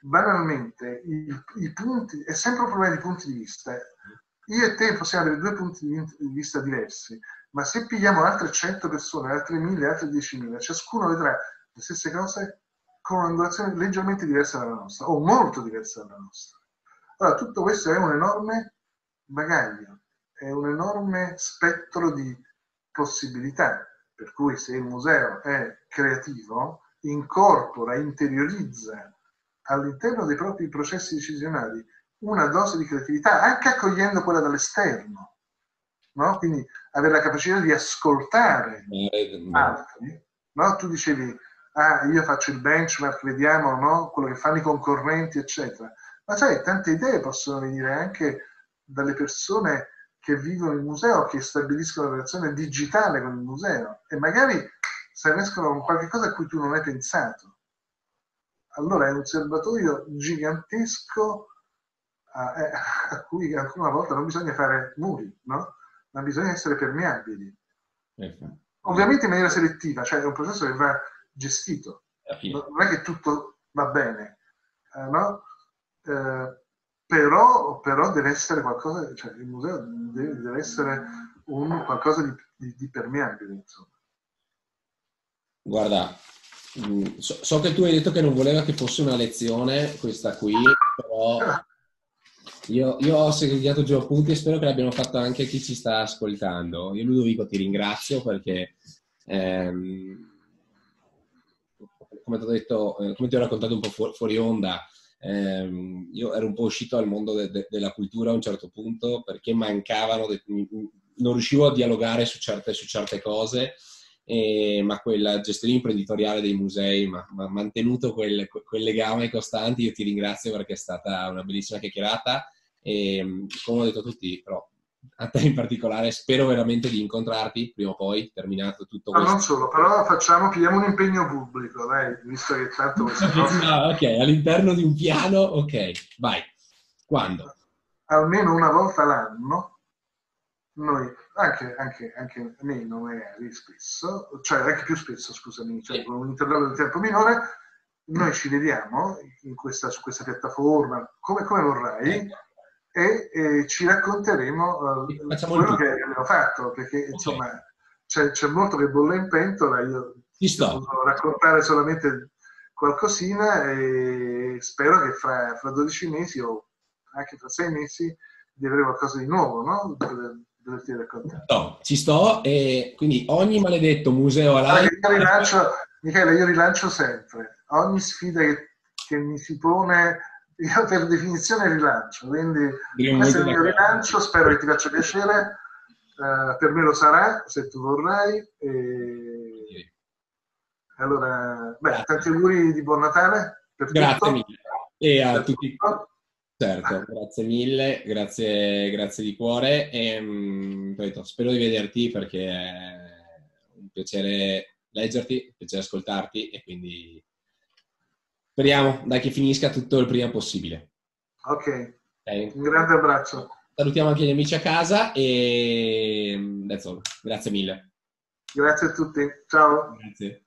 [0.00, 1.26] banalmente i,
[1.62, 3.72] i punti, è sempre un problema di punti di vista.
[4.50, 7.18] Io e te possiamo avere due punti di vista diversi,
[7.50, 12.62] ma se pigliamo altre 100 persone, altre 1000, altre 10.000, ciascuno vedrà le stesse cose
[13.00, 16.58] con un'angolazione leggermente diversa dalla nostra, o molto diversa dalla nostra.
[17.18, 18.74] Allora, tutto questo è un enorme
[19.24, 20.00] bagaglio
[20.40, 22.34] è un enorme spettro di
[22.90, 29.14] possibilità, per cui se il museo è creativo, incorpora, interiorizza
[29.64, 31.84] all'interno dei propri processi decisionali
[32.20, 35.34] una dose di creatività, anche accogliendo quella dall'esterno.
[36.12, 36.38] No?
[36.38, 38.84] Quindi avere la capacità di ascoltare
[39.52, 40.26] altri.
[40.52, 40.76] No?
[40.76, 41.36] Tu dicevi,
[41.74, 44.10] ah, io faccio il benchmark, vediamo no?
[44.10, 45.92] quello che fanno i concorrenti, eccetera.
[46.24, 48.46] Ma sai, tante idee possono venire anche
[48.84, 49.88] dalle persone
[50.18, 54.62] che vivono il museo, che stabiliscono una relazione digitale con il museo e magari
[55.12, 57.56] se riescono con qualcosa a cui tu non hai pensato.
[58.74, 61.46] Allora è un serbatoio gigantesco
[62.32, 62.70] a, eh,
[63.16, 65.74] a cui ancora una volta non bisogna fare muri, no?
[66.10, 67.54] ma bisogna essere permeabili.
[68.16, 68.58] Ecco.
[68.82, 70.98] Ovviamente in maniera selettiva, cioè è un processo che va
[71.32, 72.04] gestito.
[72.42, 74.38] Non è che tutto va bene,
[74.94, 75.42] eh, no?
[76.04, 76.60] eh,
[77.04, 79.78] però, però, deve essere qualcosa, cioè il museo
[80.12, 81.04] deve, deve essere
[81.46, 83.88] un qualcosa di, di, di permeabile, insomma.
[85.62, 86.16] Guarda,
[86.78, 90.36] mm, so, so, che tu hai detto che non voleva che fosse una lezione questa
[90.36, 90.54] qui,
[90.96, 91.38] però
[92.70, 96.00] io, io ho segregato giù appunti e spero che l'abbiano fatto anche chi ci sta
[96.00, 96.94] ascoltando.
[96.94, 98.76] Io Ludovico ti ringrazio perché,
[99.26, 100.28] ehm,
[102.24, 104.86] come ti ho detto, eh, come ti ho raccontato un po' fuori, fuori onda,
[105.20, 108.68] ehm, io ero un po' uscito dal mondo de- de- della cultura a un certo
[108.68, 110.42] punto perché mancavano, de-
[111.16, 113.74] non riuscivo a dialogare su certe, su certe cose,
[114.24, 119.82] eh, ma quella gestione imprenditoriale dei musei mi ha mantenuto quel, quel legame costante.
[119.82, 122.46] Io ti ringrazio perché è stata una bellissima chiacchierata
[122.82, 124.66] e come ho detto a tutti, però
[125.16, 129.28] a te in particolare, spero veramente di incontrarti prima o poi, terminato tutto questo.
[129.28, 133.64] Ma non solo, però facciamo, chiediamo un impegno pubblico, dai, visto che tanto queste cose...
[133.64, 136.42] no, ok, all'interno di un piano, ok, vai.
[137.06, 137.54] Quando?
[138.06, 139.78] Almeno una volta l'anno
[140.74, 146.28] noi, anche, anche, anche meno magari spesso, cioè anche più spesso, scusami, cioè con un
[146.28, 147.40] intervallo di tempo minore,
[148.04, 149.18] noi ci vediamo
[149.54, 152.28] questa, su questa piattaforma come, come vorrai
[152.92, 155.06] e, e, ci racconteremo uh,
[155.46, 157.10] quello che abbiamo fatto, perché okay.
[157.12, 157.64] insomma
[158.06, 162.30] c'è, c'è, molto che bolle in pentola, io posso raccontare solamente
[162.72, 166.68] qualcosina e spero che fra, fra 12 mesi o
[167.12, 168.16] anche tra 6 mesi
[168.54, 169.96] di avere qualcosa di nuovo, no?
[170.62, 171.44] Doverti raccontare.
[171.48, 174.82] No, ci sto e quindi ogni maledetto museo all'anno...
[174.82, 175.70] Io rilancio,
[176.02, 178.76] Michele, io rilancio sempre, ogni sfida che,
[179.06, 180.18] che mi si pone
[180.60, 182.68] io per definizione rilancio, quindi
[183.16, 185.56] questo è il mio rilancio, spero che ti faccia piacere,
[186.16, 188.46] uh, per me lo sarà se tu vorrai.
[188.58, 189.92] E...
[190.98, 193.68] Allora, beh, tanti auguri di buon Natale.
[193.74, 194.30] grazie tutto.
[194.30, 194.60] mille.
[194.98, 195.76] E a per tutti.
[195.76, 196.08] Tutto.
[196.58, 202.96] Certo, grazie mille, grazie, grazie di cuore e mh, mm, spero di vederti perché è
[203.76, 207.24] un piacere leggerti, un piacere ascoltarti e quindi
[208.60, 210.90] speriamo dai che finisca tutto il prima possibile.
[211.44, 212.52] Ok, okay.
[212.54, 213.48] un grande abbraccio.
[213.74, 217.00] Salutiamo anche gli amici a casa e that's all.
[217.22, 217.92] Grazie mille.
[218.52, 219.26] Grazie a tutti.
[219.46, 219.96] Ciao.
[219.96, 220.44] Grazie.